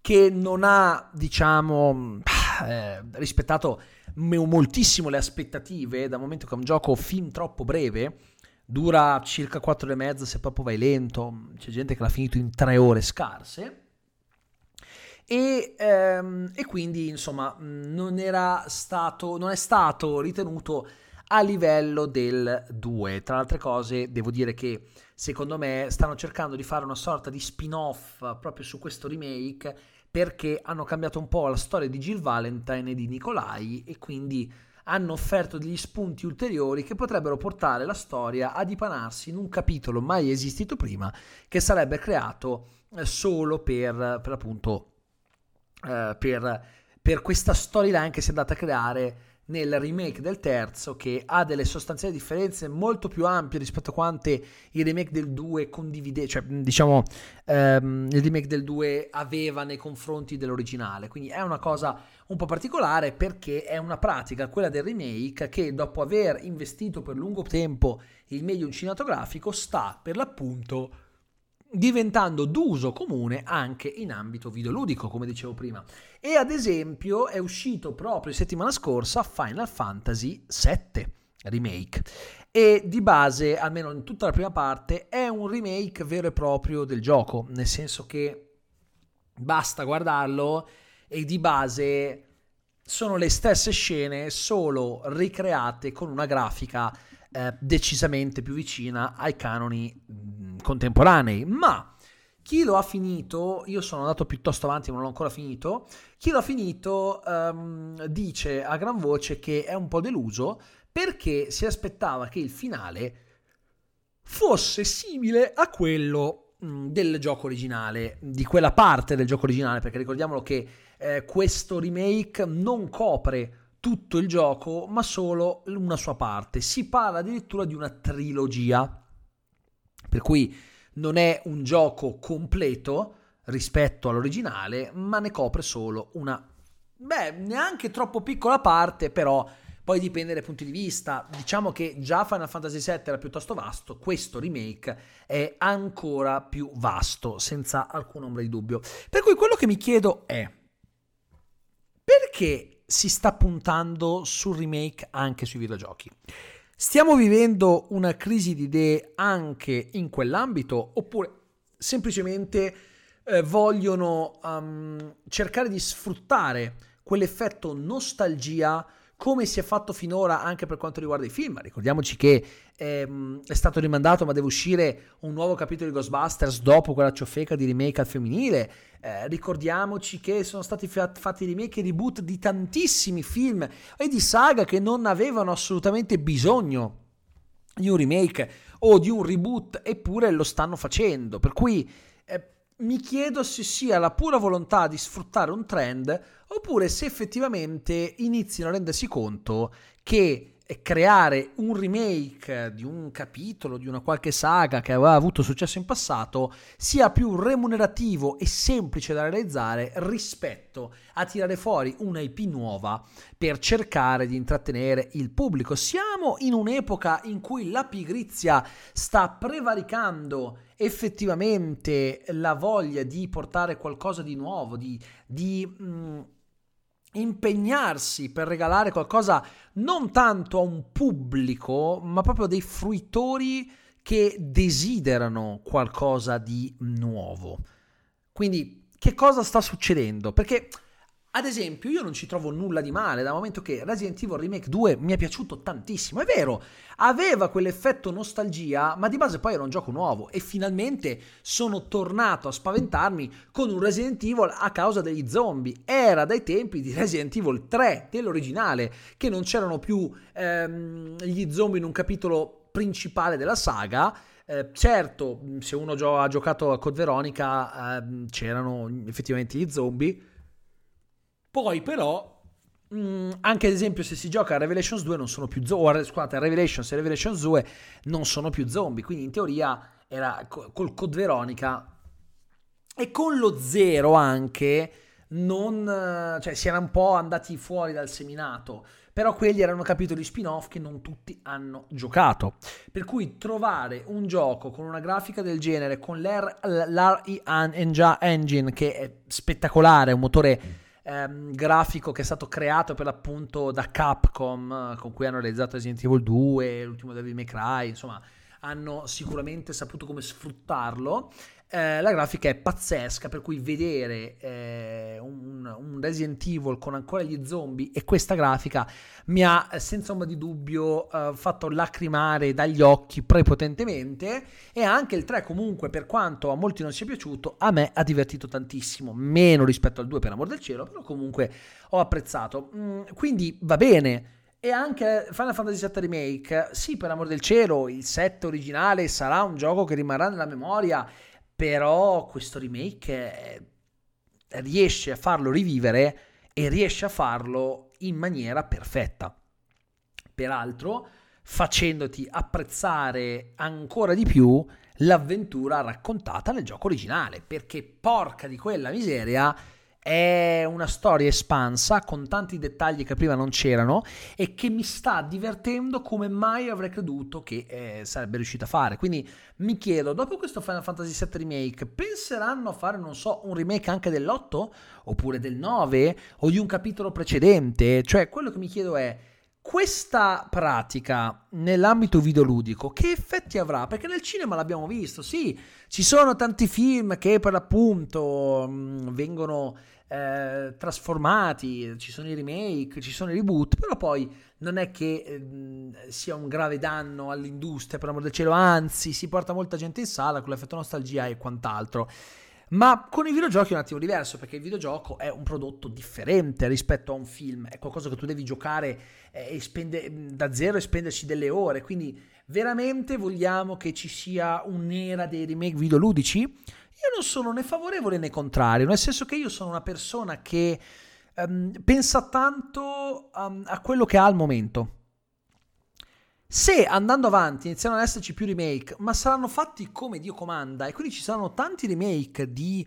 che 0.00 0.30
non 0.30 0.62
ha, 0.64 1.10
diciamo, 1.12 2.20
eh, 2.66 3.02
rispettato 3.12 3.80
moltissimo 4.14 5.08
le 5.08 5.16
aspettative, 5.16 6.08
dal 6.08 6.20
momento 6.20 6.46
che 6.46 6.54
è 6.54 6.58
un 6.58 6.64
gioco 6.64 6.94
fin 6.94 7.30
troppo 7.30 7.64
breve, 7.64 8.18
dura 8.64 9.20
circa 9.24 9.60
4 9.60 9.86
ore 9.86 9.94
e 9.94 10.04
mezza 10.04 10.24
se 10.24 10.40
proprio 10.40 10.64
vai 10.64 10.76
lento, 10.76 11.50
c'è 11.58 11.70
gente 11.70 11.94
che 11.94 12.02
l'ha 12.02 12.08
finito 12.08 12.38
in 12.38 12.50
3 12.50 12.76
ore 12.76 13.00
scarse. 13.00 13.78
E, 15.24 15.74
ehm, 15.78 16.50
e 16.54 16.64
quindi 16.66 17.08
insomma 17.08 17.56
non 17.58 18.18
stato 18.66 19.38
non 19.38 19.50
è 19.50 19.54
stato 19.54 20.20
ritenuto 20.20 20.88
a 21.34 21.40
livello 21.40 22.04
del 22.04 22.66
2 22.68 23.22
tra 23.22 23.36
le 23.36 23.40
altre 23.40 23.56
cose 23.56 24.12
devo 24.12 24.30
dire 24.30 24.52
che 24.52 24.88
secondo 25.14 25.56
me 25.56 25.86
stanno 25.88 26.14
cercando 26.14 26.56
di 26.56 26.62
fare 26.62 26.84
una 26.84 26.94
sorta 26.94 27.30
di 27.30 27.40
spin-off 27.40 28.18
proprio 28.38 28.62
su 28.62 28.78
questo 28.78 29.08
remake 29.08 29.74
perché 30.10 30.60
hanno 30.62 30.84
cambiato 30.84 31.18
un 31.18 31.28
po' 31.28 31.48
la 31.48 31.56
storia 31.56 31.88
di 31.88 31.96
Jill 31.96 32.20
Valentine 32.20 32.90
e 32.90 32.94
di 32.94 33.08
Nicolai 33.08 33.82
e 33.86 33.96
quindi 33.96 34.52
hanno 34.84 35.12
offerto 35.12 35.56
degli 35.56 35.76
spunti 35.78 36.26
ulteriori 36.26 36.82
che 36.82 36.94
potrebbero 36.94 37.38
portare 37.38 37.86
la 37.86 37.94
storia 37.94 38.52
a 38.52 38.62
dipanarsi 38.64 39.30
in 39.30 39.36
un 39.36 39.48
capitolo 39.48 40.02
mai 40.02 40.30
esistito 40.30 40.76
prima 40.76 41.10
che 41.48 41.60
sarebbe 41.60 41.98
creato 41.98 42.66
eh, 42.94 43.06
solo 43.06 43.60
per, 43.60 44.20
per 44.22 44.32
appunto 44.32 44.90
eh, 45.86 46.14
per, 46.18 46.66
per 47.00 47.22
questa 47.22 47.54
storyline 47.54 48.10
che 48.10 48.20
si 48.20 48.26
è 48.26 48.30
andata 48.30 48.52
a 48.52 48.56
creare 48.56 49.16
nel 49.52 49.78
remake 49.78 50.22
del 50.22 50.40
terzo 50.40 50.96
che 50.96 51.22
ha 51.24 51.44
delle 51.44 51.66
sostanziali 51.66 52.14
differenze 52.14 52.68
molto 52.68 53.08
più 53.08 53.26
ampie 53.26 53.58
rispetto 53.58 53.90
a 53.90 53.92
quante 53.92 54.42
il 54.70 54.84
remake 54.84 55.10
del 55.12 55.30
2 55.30 55.68
condivide, 55.68 56.26
cioè 56.26 56.42
diciamo 56.42 57.02
ehm, 57.44 58.08
il 58.10 58.22
remake 58.22 58.46
del 58.46 58.64
2 58.64 59.08
aveva 59.10 59.62
nei 59.64 59.76
confronti 59.76 60.38
dell'originale, 60.38 61.08
quindi 61.08 61.28
è 61.28 61.42
una 61.42 61.58
cosa 61.58 62.00
un 62.28 62.36
po' 62.36 62.46
particolare 62.46 63.12
perché 63.12 63.64
è 63.64 63.76
una 63.76 63.98
pratica, 63.98 64.48
quella 64.48 64.70
del 64.70 64.82
remake, 64.82 65.50
che 65.50 65.74
dopo 65.74 66.00
aver 66.00 66.38
investito 66.42 67.02
per 67.02 67.16
lungo 67.16 67.42
tempo 67.42 68.00
il 68.28 68.42
medium 68.42 68.70
cinematografico 68.70 69.52
sta 69.52 70.00
per 70.02 70.16
l'appunto 70.16 71.10
diventando 71.72 72.44
d'uso 72.44 72.92
comune 72.92 73.42
anche 73.44 73.88
in 73.88 74.12
ambito 74.12 74.50
videoludico, 74.50 75.08
come 75.08 75.26
dicevo 75.26 75.54
prima. 75.54 75.82
E 76.20 76.34
ad 76.34 76.50
esempio 76.50 77.28
è 77.28 77.38
uscito 77.38 77.94
proprio 77.94 78.32
settimana 78.32 78.70
scorsa 78.70 79.22
Final 79.22 79.68
Fantasy 79.68 80.44
VII 80.46 81.12
Remake. 81.44 82.02
E 82.50 82.82
di 82.84 83.00
base, 83.00 83.58
almeno 83.58 83.90
in 83.90 84.04
tutta 84.04 84.26
la 84.26 84.32
prima 84.32 84.50
parte, 84.50 85.08
è 85.08 85.26
un 85.28 85.48
remake 85.48 86.04
vero 86.04 86.26
e 86.26 86.32
proprio 86.32 86.84
del 86.84 87.00
gioco, 87.00 87.46
nel 87.48 87.66
senso 87.66 88.04
che 88.04 88.58
basta 89.34 89.84
guardarlo 89.84 90.68
e 91.08 91.24
di 91.24 91.38
base 91.38 92.26
sono 92.84 93.16
le 93.16 93.30
stesse 93.30 93.70
scene, 93.70 94.28
solo 94.28 95.00
ricreate 95.06 95.92
con 95.92 96.10
una 96.10 96.26
grafica 96.26 96.94
eh, 97.32 97.54
decisamente 97.60 98.42
più 98.42 98.54
vicina 98.54 99.14
ai 99.16 99.36
canoni 99.36 99.92
mh, 100.06 100.56
contemporanei. 100.62 101.44
Ma 101.44 101.96
chi 102.42 102.64
lo 102.64 102.76
ha 102.76 102.82
finito, 102.82 103.62
io 103.66 103.80
sono 103.80 104.02
andato 104.02 104.26
piuttosto 104.26 104.66
avanti 104.66 104.90
ma 104.90 104.96
non 104.96 105.04
l'ho 105.04 105.10
ancora 105.10 105.30
finito, 105.30 105.86
chi 106.18 106.30
lo 106.30 106.38
ha 106.38 106.42
finito 106.42 107.22
um, 107.24 108.04
dice 108.06 108.64
a 108.64 108.76
gran 108.76 108.98
voce 108.98 109.38
che 109.38 109.64
è 109.64 109.74
un 109.74 109.88
po' 109.88 110.00
deluso 110.00 110.60
perché 110.90 111.50
si 111.50 111.64
aspettava 111.64 112.28
che 112.28 112.40
il 112.40 112.50
finale 112.50 113.16
fosse 114.22 114.84
simile 114.84 115.52
a 115.54 115.68
quello 115.70 116.54
mh, 116.58 116.88
del 116.88 117.18
gioco 117.18 117.46
originale, 117.46 118.18
di 118.20 118.44
quella 118.44 118.72
parte 118.72 119.16
del 119.16 119.26
gioco 119.26 119.44
originale, 119.44 119.80
perché 119.80 119.98
ricordiamolo 119.98 120.42
che 120.42 120.68
eh, 120.98 121.24
questo 121.24 121.78
remake 121.78 122.44
non 122.44 122.88
copre 122.88 123.61
tutto 123.82 124.18
il 124.18 124.28
gioco, 124.28 124.86
ma 124.86 125.02
solo 125.02 125.64
una 125.66 125.96
sua 125.96 126.14
parte. 126.14 126.60
Si 126.60 126.88
parla 126.88 127.18
addirittura 127.18 127.64
di 127.64 127.74
una 127.74 127.90
trilogia, 127.90 129.04
per 130.08 130.20
cui 130.20 130.56
non 130.94 131.16
è 131.16 131.42
un 131.46 131.64
gioco 131.64 132.16
completo 132.20 133.16
rispetto 133.46 134.08
all'originale, 134.08 134.92
ma 134.94 135.18
ne 135.18 135.32
copre 135.32 135.62
solo 135.62 136.10
una, 136.12 136.48
beh, 136.94 137.32
neanche 137.32 137.90
troppo 137.90 138.20
piccola 138.20 138.60
parte, 138.60 139.10
però 139.10 139.50
poi 139.82 139.98
dipende 139.98 140.32
dai 140.32 140.44
punti 140.44 140.64
di 140.64 140.70
vista. 140.70 141.26
Diciamo 141.36 141.72
che 141.72 141.96
già 141.98 142.24
Final 142.24 142.48
Fantasy 142.48 142.78
VII 142.78 143.02
era 143.04 143.18
piuttosto 143.18 143.52
vasto, 143.52 143.98
questo 143.98 144.38
remake 144.38 144.96
è 145.26 145.56
ancora 145.58 146.40
più 146.40 146.70
vasto, 146.74 147.38
senza 147.38 147.88
alcun 147.88 148.22
ombra 148.22 148.42
di 148.42 148.48
dubbio. 148.48 148.80
Per 149.10 149.22
cui 149.22 149.34
quello 149.34 149.56
che 149.56 149.66
mi 149.66 149.76
chiedo 149.76 150.22
è 150.28 150.48
perché 152.04 152.81
si 152.92 153.08
sta 153.08 153.32
puntando 153.32 154.22
sul 154.24 154.58
remake 154.58 155.08
anche 155.12 155.46
sui 155.46 155.58
videogiochi. 155.58 156.10
Stiamo 156.76 157.16
vivendo 157.16 157.86
una 157.88 158.14
crisi 158.18 158.54
di 158.54 158.64
idee 158.64 159.12
anche 159.14 159.88
in 159.92 160.10
quell'ambito 160.10 160.90
oppure 160.94 161.30
semplicemente 161.78 162.74
eh, 163.24 163.40
vogliono 163.40 164.38
um, 164.42 165.14
cercare 165.26 165.70
di 165.70 165.78
sfruttare 165.78 166.74
quell'effetto 167.02 167.72
nostalgia 167.72 168.86
come 169.22 169.46
si 169.46 169.60
è 169.60 169.62
fatto 169.62 169.92
finora 169.92 170.42
anche 170.42 170.66
per 170.66 170.76
quanto 170.76 170.98
riguarda 170.98 171.24
i 171.24 171.28
film. 171.28 171.60
Ricordiamoci 171.60 172.16
che 172.16 172.44
ehm, 172.74 173.42
è 173.46 173.54
stato 173.54 173.78
rimandato, 173.78 174.24
ma 174.24 174.32
deve 174.32 174.46
uscire 174.46 175.10
un 175.20 175.32
nuovo 175.32 175.54
capitolo 175.54 175.88
di 175.88 175.94
Ghostbusters 175.94 176.60
dopo 176.60 176.92
quella 176.92 177.12
ciofeca 177.12 177.54
di 177.54 177.64
remake 177.64 178.00
al 178.00 178.08
femminile. 178.08 178.72
Eh, 179.00 179.28
ricordiamoci 179.28 180.18
che 180.18 180.42
sono 180.42 180.62
stati 180.62 180.88
fatti 180.88 181.46
remake 181.46 181.78
e 181.78 181.82
reboot 181.84 182.20
di 182.20 182.36
tantissimi 182.40 183.22
film 183.22 183.64
e 183.96 184.08
di 184.08 184.18
saga 184.18 184.64
che 184.64 184.80
non 184.80 185.06
avevano 185.06 185.52
assolutamente 185.52 186.18
bisogno 186.18 186.96
di 187.76 187.88
un 187.88 187.96
remake 187.96 188.50
o 188.80 188.98
di 188.98 189.08
un 189.08 189.22
reboot, 189.22 189.82
eppure 189.84 190.32
lo 190.32 190.42
stanno 190.42 190.74
facendo. 190.74 191.38
Per 191.38 191.52
cui 191.52 191.88
eh, 192.24 192.44
mi 192.82 192.98
chiedo 192.98 193.42
se 193.42 193.62
sia 193.62 193.98
la 193.98 194.10
pura 194.10 194.36
volontà 194.36 194.88
di 194.88 194.98
sfruttare 194.98 195.50
un 195.50 195.64
trend 195.66 196.20
oppure 196.48 196.88
se 196.88 197.06
effettivamente 197.06 198.14
iniziano 198.18 198.70
a 198.70 198.72
rendersi 198.74 199.06
conto 199.06 199.72
che 200.02 200.56
creare 200.80 201.50
un 201.56 201.76
remake 201.76 202.72
di 202.72 202.84
un 202.84 203.10
capitolo, 203.10 203.76
di 203.76 203.88
una 203.88 204.00
qualche 204.00 204.30
saga 204.30 204.80
che 204.80 204.92
aveva 204.92 205.12
avuto 205.12 205.42
successo 205.42 205.78
in 205.78 205.84
passato, 205.84 206.54
sia 206.76 207.10
più 207.10 207.36
remunerativo 207.36 208.38
e 208.38 208.46
semplice 208.46 209.12
da 209.12 209.28
realizzare 209.28 209.92
rispetto 209.96 210.94
a 211.14 211.24
tirare 211.26 211.56
fuori 211.56 211.94
una 211.98 212.20
IP 212.20 212.38
nuova 212.40 213.04
per 213.36 213.58
cercare 213.58 214.26
di 214.26 214.36
intrattenere 214.36 215.10
il 215.12 215.30
pubblico. 215.30 215.74
Siamo 215.74 216.36
in 216.38 216.54
un'epoca 216.54 217.20
in 217.24 217.40
cui 217.40 217.70
la 217.70 217.84
pigrizia 217.84 218.64
sta 218.92 219.28
prevaricando 219.28 220.58
effettivamente 220.76 222.22
la 222.28 222.54
voglia 222.54 223.02
di 223.02 223.28
portare 223.28 223.76
qualcosa 223.76 224.22
di 224.22 224.34
nuovo, 224.34 224.76
di, 224.76 224.98
di 225.26 225.66
mh, 225.66 225.84
mm, 225.84 226.20
impegnarsi 227.12 228.30
per 228.30 228.48
regalare 228.48 228.90
qualcosa 228.90 229.44
non 229.74 230.10
tanto 230.12 230.58
a 230.58 230.62
un 230.62 230.92
pubblico, 230.92 232.00
ma 232.02 232.22
proprio 232.22 232.46
dei 232.46 232.60
fruitori 232.60 233.70
che 234.02 234.36
desiderano 234.38 235.60
qualcosa 235.62 236.38
di 236.38 236.74
nuovo. 236.80 237.58
Quindi, 238.32 238.88
che 238.98 239.14
cosa 239.14 239.42
sta 239.42 239.60
succedendo? 239.60 240.32
Perché 240.32 240.68
ad 241.34 241.46
esempio, 241.46 241.88
io 241.88 242.02
non 242.02 242.12
ci 242.12 242.26
trovo 242.26 242.50
nulla 242.50 242.82
di 242.82 242.90
male 242.90 243.22
dal 243.22 243.32
momento 243.32 243.62
che 243.62 243.84
Resident 243.84 244.22
Evil 244.22 244.36
Remake 244.36 244.68
2 244.68 244.96
mi 244.96 245.12
è 245.12 245.16
piaciuto 245.16 245.62
tantissimo. 245.62 246.20
È 246.20 246.26
vero, 246.26 246.62
aveva 246.96 247.48
quell'effetto 247.48 248.10
nostalgia, 248.10 248.96
ma 248.98 249.08
di 249.08 249.16
base 249.16 249.38
poi 249.38 249.54
era 249.54 249.62
un 249.62 249.70
gioco 249.70 249.90
nuovo 249.90 250.28
e 250.28 250.40
finalmente 250.40 251.18
sono 251.40 251.88
tornato 251.88 252.48
a 252.48 252.52
spaventarmi 252.52 253.32
con 253.50 253.70
un 253.70 253.80
Resident 253.80 254.22
Evil 254.22 254.52
a 254.54 254.70
causa 254.72 255.00
degli 255.00 255.26
zombie. 255.26 255.76
Era 255.86 256.26
dai 256.26 256.42
tempi 256.42 256.82
di 256.82 256.92
Resident 256.92 257.34
Evil 257.34 257.66
3, 257.66 258.08
dell'originale, 258.10 258.92
che 259.16 259.30
non 259.30 259.40
c'erano 259.40 259.78
più 259.78 260.10
ehm, 260.34 261.16
gli 261.16 261.50
zombie 261.50 261.78
in 261.78 261.84
un 261.84 261.92
capitolo 261.92 262.68
principale 262.70 263.38
della 263.38 263.54
saga. 263.54 264.14
Eh, 264.44 264.68
certo, 264.72 265.40
se 265.60 265.76
uno 265.76 265.94
gio- 265.94 266.18
ha 266.18 266.28
giocato 266.28 266.72
a 266.72 266.78
Code 266.78 266.96
Veronica, 266.96 267.96
eh, 267.96 268.26
c'erano 268.28 268.90
effettivamente 269.06 269.56
gli 269.56 269.70
zombie 269.70 270.26
poi 271.52 271.82
però, 271.82 272.40
mh, 272.88 272.98
mm, 272.98 273.30
anche 273.42 273.66
ad 273.66 273.74
esempio 273.74 274.02
se 274.02 274.16
si 274.16 274.30
gioca 274.30 274.54
a 274.54 274.58
Revelations 274.58 275.02
2 275.02 275.18
non 275.18 275.28
sono 275.28 275.46
più 275.46 275.64
zombie, 275.66 276.02
scusate, 276.02 276.36
a 276.36 276.38
Revelations 276.38 276.90
e 276.90 276.96
Revelations 276.96 277.42
2 277.42 277.66
non 278.04 278.24
sono 278.24 278.48
più 278.48 278.66
zombie, 278.66 279.04
quindi 279.04 279.24
in 279.24 279.30
teoria 279.30 279.98
era 280.08 280.46
col 280.48 280.94
Code 280.94 281.16
Veronica 281.16 281.94
e 282.96 283.10
con 283.10 283.36
lo 283.36 283.58
0 283.58 284.14
anche 284.14 284.92
non, 285.28 286.38
cioè 286.40 286.54
si 286.54 286.68
era 286.68 286.78
un 286.78 286.90
po' 286.90 287.12
andati 287.12 287.58
fuori 287.58 287.92
dal 287.92 288.08
seminato, 288.08 288.86
però 289.12 289.34
quelli 289.34 289.60
erano 289.60 289.82
capitoli 289.82 290.24
spin-off 290.24 290.68
che 290.68 290.78
non 290.78 291.02
tutti 291.02 291.38
hanno 291.42 291.84
giocato. 291.90 292.54
Per 292.90 293.04
cui 293.04 293.36
trovare 293.36 294.04
un 294.06 294.26
gioco 294.26 294.70
con 294.70 294.86
una 294.86 295.00
grafica 295.00 295.42
del 295.42 295.60
genere, 295.60 295.98
con 295.98 296.18
l'RE 296.18 297.42
Engine 298.20 298.72
che 298.72 298.94
è 298.94 299.16
spettacolare, 299.26 300.12
un 300.12 300.20
motore 300.20 300.80
ehm, 301.02 301.52
grafico 301.52 302.12
che 302.12 302.22
è 302.22 302.24
stato 302.24 302.48
creato 302.48 302.94
per 302.94 303.06
l'appunto 303.06 303.70
da 303.70 303.90
Capcom, 303.90 304.96
con 304.96 305.12
cui 305.12 305.26
hanno 305.26 305.40
realizzato 305.40 305.76
Resident 305.76 306.02
Evil 306.04 306.22
2, 306.22 306.84
l'ultimo 306.84 307.12
Devil 307.12 307.34
May 307.34 307.44
Cry, 307.44 307.88
insomma 307.88 308.20
hanno 308.64 309.06
sicuramente 309.06 309.72
saputo 309.72 310.06
come 310.06 310.20
sfruttarlo 310.20 311.32
eh, 311.74 312.02
la 312.02 312.10
grafica 312.10 312.50
è 312.50 312.54
pazzesca, 312.54 313.30
per 313.30 313.40
cui 313.40 313.58
vedere 313.58 314.36
eh, 314.40 315.18
un, 315.18 315.64
un, 315.64 316.00
Resident 316.02 316.44
Evil 316.46 316.76
con 316.76 316.94
ancora 316.94 317.22
gli 317.22 317.46
zombie 317.46 317.90
e 317.94 318.04
questa 318.04 318.34
grafica 318.34 318.86
mi 319.26 319.42
ha 319.42 319.68
senza 319.78 320.12
ombra 320.12 320.26
di 320.26 320.36
dubbio 320.36 321.10
eh, 321.10 321.32
fatto 321.34 321.70
lacrimare 321.70 322.52
dagli 322.52 322.82
occhi 322.82 323.22
prepotentemente 323.22 324.44
e 324.70 324.82
anche 324.82 325.16
il 325.16 325.24
3 325.24 325.44
comunque 325.44 325.88
per 325.88 326.04
quanto 326.04 326.50
a 326.50 326.56
molti 326.56 326.82
non 326.82 326.92
sia 326.92 327.06
piaciuto 327.06 327.54
a 327.56 327.70
me 327.70 327.90
ha 327.94 328.02
divertito 328.02 328.48
tantissimo, 328.48 329.14
meno 329.14 329.64
rispetto 329.64 330.02
al 330.02 330.08
2 330.08 330.18
per 330.18 330.32
amor 330.32 330.48
del 330.48 330.60
cielo, 330.60 330.84
però 330.84 331.00
comunque 331.00 331.50
ho 331.88 332.00
apprezzato. 332.00 332.70
Mm, 332.76 333.02
quindi 333.14 333.56
va 333.62 333.78
bene. 333.78 334.40
E 334.60 334.70
anche 334.70 335.26
Final 335.32 335.54
Fantasy 335.54 335.88
VII 335.88 336.00
Remake, 336.02 336.68
sì, 336.70 336.96
per 336.96 337.10
amor 337.10 337.26
del 337.26 337.40
cielo, 337.40 337.88
il 337.88 338.04
7 338.04 338.46
originale 338.46 339.08
sarà 339.08 339.42
un 339.42 339.56
gioco 339.56 339.82
che 339.82 339.96
rimarrà 339.96 340.28
nella 340.28 340.46
memoria 340.46 341.04
però 341.62 342.26
questo 342.26 342.58
remake 342.58 343.68
eh, 344.48 344.60
riesce 344.62 345.12
a 345.12 345.16
farlo 345.16 345.52
rivivere 345.52 346.18
e 346.52 346.68
riesce 346.68 347.04
a 347.04 347.08
farlo 347.08 347.92
in 347.98 348.16
maniera 348.16 348.64
perfetta. 348.64 349.32
Peraltro, 350.34 351.06
facendoti 351.40 352.26
apprezzare 352.28 353.52
ancora 353.54 354.12
di 354.12 354.24
più 354.24 354.66
l'avventura 354.96 355.82
raccontata 355.82 356.50
nel 356.50 356.64
gioco 356.64 356.88
originale, 356.88 357.40
perché 357.46 357.84
porca 357.84 358.48
di 358.48 358.58
quella 358.58 358.90
miseria 358.90 359.54
è 360.02 360.64
una 360.64 360.88
storia 360.88 361.28
espansa 361.28 362.00
con 362.00 362.26
tanti 362.26 362.58
dettagli 362.58 363.04
che 363.04 363.14
prima 363.14 363.36
non 363.36 363.50
c'erano 363.50 364.02
e 364.36 364.54
che 364.54 364.68
mi 364.68 364.82
sta 364.82 365.22
divertendo 365.22 366.02
come 366.02 366.28
mai 366.28 366.68
avrei 366.68 366.90
creduto 366.90 367.44
che 367.44 367.66
eh, 367.68 368.04
sarebbe 368.04 368.38
riuscita 368.38 368.64
a 368.64 368.68
fare. 368.68 368.96
Quindi 368.96 369.28
mi 369.56 369.78
chiedo, 369.78 370.12
dopo 370.12 370.38
questo 370.38 370.60
Final 370.60 370.82
Fantasy 370.82 371.12
VII 371.24 371.38
Remake, 371.38 371.86
penseranno 371.86 372.70
a 372.70 372.72
fare, 372.72 372.98
non 372.98 373.14
so, 373.14 373.42
un 373.44 373.54
remake 373.54 373.90
anche 373.90 374.10
dell'8 374.10 374.68
oppure 375.04 375.38
del 375.38 375.54
9 375.54 376.16
o 376.38 376.50
di 376.50 376.58
un 376.58 376.66
capitolo 376.66 377.12
precedente? 377.12 378.02
Cioè, 378.02 378.28
quello 378.28 378.50
che 378.50 378.58
mi 378.58 378.66
chiedo 378.66 378.96
è 378.96 379.16
questa 379.62 380.46
pratica 380.50 381.46
nell'ambito 381.50 382.20
videoludico 382.20 382.90
che 382.90 383.12
effetti 383.12 383.58
avrà? 383.58 383.86
Perché 383.86 384.08
nel 384.08 384.20
cinema 384.20 384.56
l'abbiamo 384.56 384.88
visto, 384.88 385.22
sì, 385.22 385.58
ci 385.86 386.02
sono 386.02 386.34
tanti 386.34 386.66
film 386.66 387.16
che 387.16 387.38
per 387.38 387.52
l'appunto 387.52 388.66
mh, 388.68 389.14
vengono 389.14 389.76
eh, 390.08 390.74
trasformati, 390.76 391.96
ci 391.96 392.12
sono 392.12 392.28
i 392.28 392.34
remake, 392.34 393.00
ci 393.00 393.12
sono 393.12 393.30
i 393.30 393.34
reboot, 393.34 393.76
però 393.76 393.96
poi 393.96 394.30
non 394.58 394.76
è 394.76 394.90
che 394.90 395.24
eh, 395.24 396.10
sia 396.10 396.34
un 396.34 396.48
grave 396.48 396.78
danno 396.78 397.30
all'industria, 397.30 397.98
per 397.98 398.10
amor 398.10 398.22
del 398.22 398.32
cielo, 398.32 398.50
anzi 398.50 399.12
si 399.12 399.28
porta 399.28 399.52
molta 399.52 399.76
gente 399.76 400.00
in 400.00 400.06
sala 400.06 400.40
con 400.40 400.50
l'effetto 400.50 400.76
nostalgia 400.76 401.26
e 401.26 401.38
quant'altro. 401.38 402.10
Ma 402.72 403.06
con 403.10 403.26
i 403.26 403.32
videogiochi 403.32 403.72
è 403.72 403.74
un 403.74 403.80
attimo 403.80 403.98
diverso 403.98 404.38
perché 404.38 404.56
il 404.56 404.62
videogioco 404.62 405.18
è 405.18 405.30
un 405.30 405.42
prodotto 405.42 405.88
differente 405.88 406.68
rispetto 406.68 407.12
a 407.12 407.14
un 407.14 407.26
film, 407.26 407.68
è 407.68 407.78
qualcosa 407.78 408.08
che 408.08 408.16
tu 408.16 408.24
devi 408.24 408.44
giocare 408.44 408.98
eh, 409.30 409.60
spende, 409.60 410.10
da 410.34 410.54
zero 410.54 410.78
e 410.78 410.80
spenderci 410.80 411.26
delle 411.26 411.50
ore, 411.50 411.82
quindi 411.82 412.18
veramente 412.46 413.18
vogliamo 413.18 413.76
che 413.76 413.92
ci 413.92 414.08
sia 414.08 414.62
un'era 414.64 415.26
dei 415.26 415.44
remake 415.44 415.76
videoludici? 415.76 416.40
Io 416.40 417.10
non 417.14 417.22
sono 417.22 417.52
né 417.52 417.62
favorevole 417.62 418.16
né 418.16 418.30
contrario, 418.30 418.86
nel 418.86 418.96
senso 418.96 419.26
che 419.26 419.36
io 419.36 419.50
sono 419.50 419.68
una 419.68 419.82
persona 419.82 420.40
che 420.40 420.80
um, 421.34 421.72
pensa 421.84 422.26
tanto 422.28 423.30
um, 423.34 423.64
a 423.66 423.80
quello 423.80 424.06
che 424.06 424.16
ha 424.16 424.24
al 424.24 424.34
momento. 424.34 425.00
Se 426.54 426.84
andando 426.84 427.28
avanti 427.28 427.68
iniziano 427.68 427.96
ad 427.96 428.02
esserci 428.02 428.34
più 428.34 428.44
remake, 428.44 428.94
ma 428.98 429.14
saranno 429.14 429.48
fatti 429.48 429.90
come 429.90 430.18
Dio 430.18 430.34
comanda, 430.34 430.86
e 430.86 430.92
quindi 430.92 431.10
ci 431.10 431.22
saranno 431.22 431.54
tanti 431.54 431.86
remake 431.86 432.52
di 432.52 432.86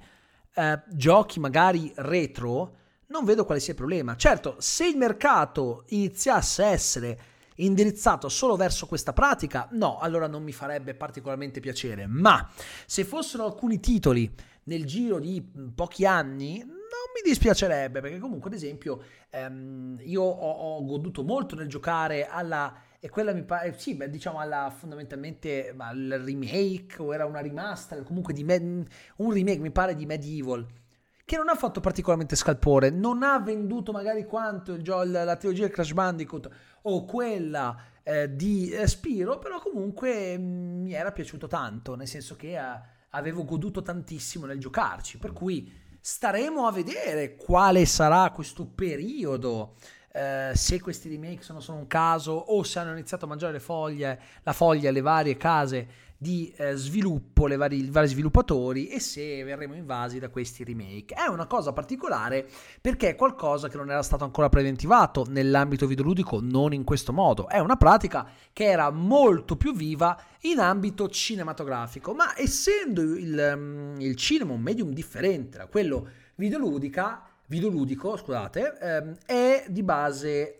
eh, 0.53 0.83
giochi 0.89 1.39
magari 1.39 1.91
retro, 1.95 2.75
non 3.07 3.25
vedo 3.25 3.43
quale 3.43 3.59
sia 3.59 3.73
il 3.73 3.79
problema. 3.79 4.15
Certo, 4.17 4.57
se 4.59 4.85
il 4.85 4.97
mercato 4.97 5.85
iniziasse 5.87 6.63
a 6.63 6.67
essere 6.67 7.19
indirizzato 7.55 8.29
solo 8.29 8.55
verso 8.55 8.85
questa 8.85 9.13
pratica, 9.13 9.67
no, 9.71 9.97
allora 9.97 10.27
non 10.27 10.43
mi 10.43 10.51
farebbe 10.51 10.93
particolarmente 10.93 11.59
piacere. 11.59 12.05
Ma 12.05 12.47
se 12.85 13.03
fossero 13.03 13.45
alcuni 13.45 13.79
titoli 13.79 14.31
nel 14.65 14.85
giro 14.85 15.17
di 15.17 15.43
pochi 15.73 16.05
anni, 16.05 16.59
non 16.59 16.75
mi 17.15 17.27
dispiacerebbe, 17.27 17.99
perché 17.99 18.19
comunque, 18.19 18.51
ad 18.51 18.55
esempio, 18.57 19.01
ehm, 19.31 20.01
io 20.03 20.21
ho, 20.21 20.51
ho 20.77 20.85
goduto 20.85 21.23
molto 21.23 21.55
nel 21.55 21.67
giocare 21.67 22.27
alla 22.27 22.71
e 23.05 23.09
quella 23.09 23.33
mi 23.33 23.43
pare, 23.43 23.67
eh, 23.67 23.73
sì, 23.73 23.93
beh, 23.93 24.09
diciamo 24.09 24.39
alla 24.39 24.73
fondamentalmente 24.75 25.75
al 25.77 26.23
remake 26.25 26.99
o 26.99 27.13
era 27.13 27.27
una 27.27 27.39
remaster, 27.39 28.01
comunque 28.01 28.33
di 28.33 28.43
Med- 28.43 28.87
un 29.17 29.31
remake 29.31 29.59
mi 29.59 29.69
pare 29.69 29.93
di 29.93 30.07
Medieval, 30.07 30.65
che 31.23 31.37
non 31.37 31.49
ha 31.49 31.53
fatto 31.53 31.81
particolarmente 31.81 32.35
scalpore, 32.35 32.89
non 32.89 33.21
ha 33.21 33.39
venduto 33.39 33.91
magari 33.91 34.25
quanto 34.25 34.73
il 34.73 34.81
gioco, 34.81 35.03
la 35.03 35.35
trilogia 35.35 35.69
Crash 35.69 35.93
Bandicoot 35.93 36.49
o 36.81 37.05
quella 37.05 37.79
eh, 38.01 38.35
di 38.35 38.71
eh, 38.71 38.87
Spiro, 38.87 39.37
però 39.37 39.61
comunque 39.61 40.35
mm, 40.35 40.81
mi 40.81 40.93
era 40.93 41.11
piaciuto 41.11 41.45
tanto, 41.45 41.93
nel 41.93 42.07
senso 42.07 42.35
che 42.35 42.57
eh, 42.57 42.81
avevo 43.09 43.45
goduto 43.45 43.83
tantissimo 43.83 44.47
nel 44.47 44.57
giocarci, 44.57 45.19
per 45.19 45.31
cui 45.31 45.71
staremo 46.01 46.65
a 46.65 46.71
vedere 46.71 47.35
quale 47.35 47.85
sarà 47.85 48.31
questo 48.31 48.65
periodo 48.65 49.75
eh, 50.15 50.51
se 50.55 50.79
questi 50.79 51.09
remake 51.09 51.43
sono 51.43 51.59
solo 51.59 51.79
un 51.79 51.87
caso 51.87 52.31
o 52.31 52.63
se 52.63 52.79
hanno 52.79 52.93
iniziato 52.93 53.25
a 53.25 53.27
mangiare 53.27 53.51
le 53.51 53.59
foglie, 53.59 54.19
la 54.43 54.53
foglia 54.53 54.87
alle 54.87 55.01
varie 55.01 55.35
case 55.35 55.87
di 56.17 56.53
eh, 56.55 56.75
sviluppo, 56.75 57.45
le 57.47 57.55
i 57.55 57.89
vari 57.89 58.07
sviluppatori 58.07 58.87
e 58.87 59.01
se 59.01 59.43
verremo 59.43 59.75
invasi 59.75 60.17
da 60.19 60.29
questi 60.29 60.63
remake. 60.63 61.13
È 61.13 61.27
una 61.27 61.47
cosa 61.47 61.73
particolare 61.73 62.47
perché 62.79 63.09
è 63.09 63.15
qualcosa 63.15 63.67
che 63.67 63.75
non 63.75 63.91
era 63.91 64.01
stato 64.01 64.23
ancora 64.23 64.47
preventivato 64.47 65.25
nell'ambito 65.27 65.85
videoludico, 65.85 66.39
non 66.41 66.71
in 66.71 66.85
questo 66.85 67.11
modo. 67.11 67.49
È 67.49 67.59
una 67.59 67.75
pratica 67.75 68.25
che 68.53 68.63
era 68.63 68.89
molto 68.91 69.57
più 69.57 69.75
viva 69.75 70.17
in 70.43 70.59
ambito 70.59 71.09
cinematografico, 71.09 72.13
ma 72.13 72.37
essendo 72.37 73.01
il, 73.01 73.53
mm, 73.57 73.99
il 73.99 74.15
cinema 74.15 74.53
un 74.53 74.61
medium 74.61 74.91
differente 74.91 75.57
da 75.57 75.67
quello 75.67 76.07
videoludica, 76.35 77.34
videoludico, 77.47 78.17
scusate, 78.17 78.77
ehm, 78.79 79.17
è 79.25 79.65
di 79.67 79.83
base 79.83 80.59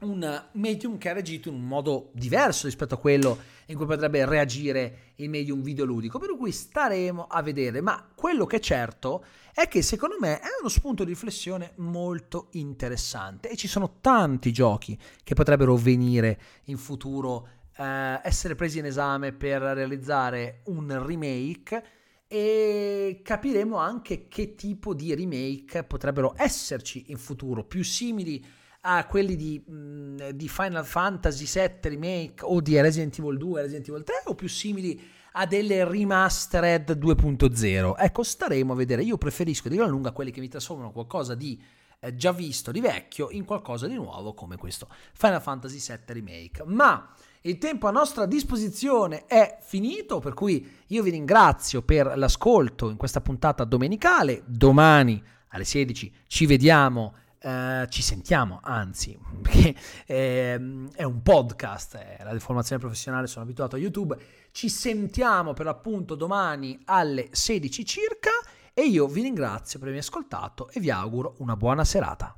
un 0.00 0.44
medium 0.52 0.98
che 0.98 1.08
ha 1.08 1.12
reagito 1.14 1.48
in 1.48 1.54
un 1.54 1.66
modo 1.66 2.10
diverso 2.12 2.66
rispetto 2.66 2.94
a 2.94 2.98
quello 2.98 3.38
in 3.66 3.76
cui 3.76 3.86
potrebbe 3.86 4.24
reagire 4.26 5.12
il 5.16 5.30
medium 5.30 5.62
videoludico, 5.62 6.18
per 6.18 6.36
cui 6.36 6.52
staremo 6.52 7.26
a 7.26 7.42
vedere, 7.42 7.80
ma 7.80 8.06
quello 8.14 8.44
che 8.44 8.56
è 8.56 8.60
certo 8.60 9.24
è 9.54 9.68
che 9.68 9.80
secondo 9.80 10.16
me 10.20 10.38
è 10.38 10.48
uno 10.60 10.68
spunto 10.68 11.02
di 11.02 11.10
riflessione 11.10 11.72
molto 11.76 12.48
interessante 12.52 13.48
e 13.48 13.56
ci 13.56 13.68
sono 13.68 13.96
tanti 14.00 14.52
giochi 14.52 14.98
che 15.24 15.34
potrebbero 15.34 15.74
venire 15.76 16.38
in 16.64 16.76
futuro 16.76 17.48
eh, 17.76 18.20
essere 18.22 18.54
presi 18.54 18.78
in 18.78 18.84
esame 18.84 19.32
per 19.32 19.62
realizzare 19.62 20.60
un 20.66 21.02
remake 21.04 21.84
e 22.28 23.20
capiremo 23.22 23.76
anche 23.76 24.26
che 24.28 24.54
tipo 24.54 24.94
di 24.94 25.14
remake 25.14 25.84
potrebbero 25.84 26.34
esserci 26.36 27.04
in 27.08 27.18
futuro, 27.18 27.64
più 27.64 27.84
simili 27.84 28.44
a 28.88 29.06
quelli 29.06 29.36
di, 29.36 29.58
mh, 29.58 30.30
di 30.30 30.48
Final 30.48 30.84
Fantasy 30.84 31.44
VII 31.44 31.90
Remake 31.90 32.44
o 32.44 32.60
di 32.60 32.80
Resident 32.80 33.18
Evil 33.18 33.36
2, 33.36 33.62
Resident 33.62 33.88
Evil 33.88 34.04
3 34.04 34.22
o 34.26 34.34
più 34.34 34.48
simili 34.48 35.00
a 35.32 35.46
delle 35.46 35.84
remastered 35.84 36.96
2.0. 36.96 37.94
Ecco, 37.98 38.22
staremo 38.22 38.72
a 38.72 38.76
vedere. 38.76 39.02
Io 39.02 39.18
preferisco 39.18 39.68
di 39.68 39.76
gran 39.76 39.90
lunga 39.90 40.12
quelli 40.12 40.30
che 40.30 40.40
mi 40.40 40.48
trasformano 40.48 40.92
qualcosa 40.92 41.34
di 41.34 41.60
eh, 41.98 42.14
già 42.14 42.32
visto, 42.32 42.70
di 42.70 42.80
vecchio, 42.80 43.30
in 43.30 43.44
qualcosa 43.44 43.86
di 43.86 43.94
nuovo 43.94 44.34
come 44.34 44.56
questo 44.56 44.88
Final 45.14 45.42
Fantasy 45.42 45.78
VII 45.78 46.14
Remake. 46.14 46.62
Ma 46.64 47.12
il 47.46 47.58
tempo 47.58 47.86
a 47.86 47.92
nostra 47.92 48.26
disposizione 48.26 49.24
è 49.26 49.58
finito, 49.60 50.18
per 50.18 50.34
cui 50.34 50.68
io 50.88 51.02
vi 51.02 51.10
ringrazio 51.10 51.82
per 51.82 52.18
l'ascolto 52.18 52.90
in 52.90 52.96
questa 52.96 53.20
puntata 53.20 53.62
domenicale. 53.62 54.42
Domani 54.46 55.22
alle 55.48 55.64
16 55.64 56.12
ci 56.26 56.46
vediamo 56.46 57.14
Uh, 57.38 57.86
ci 57.88 58.02
sentiamo, 58.02 58.58
anzi, 58.60 59.16
perché 59.40 59.72
è, 60.04 60.58
è 60.94 61.02
un 61.04 61.22
podcast, 61.22 61.96
è 61.96 62.24
la 62.24 62.32
deformazione 62.32 62.80
professionale, 62.80 63.28
sono 63.28 63.44
abituato 63.44 63.76
a 63.76 63.78
YouTube, 63.78 64.18
ci 64.50 64.68
sentiamo 64.68 65.52
per 65.52 65.66
l'appunto 65.66 66.16
domani 66.16 66.80
alle 66.86 67.28
16 67.30 67.84
circa 67.84 68.30
e 68.72 68.82
io 68.86 69.06
vi 69.06 69.22
ringrazio 69.22 69.78
per 69.78 69.88
avermi 69.88 70.04
ascoltato 70.04 70.70
e 70.70 70.80
vi 70.80 70.90
auguro 70.90 71.36
una 71.38 71.56
buona 71.56 71.84
serata. 71.84 72.36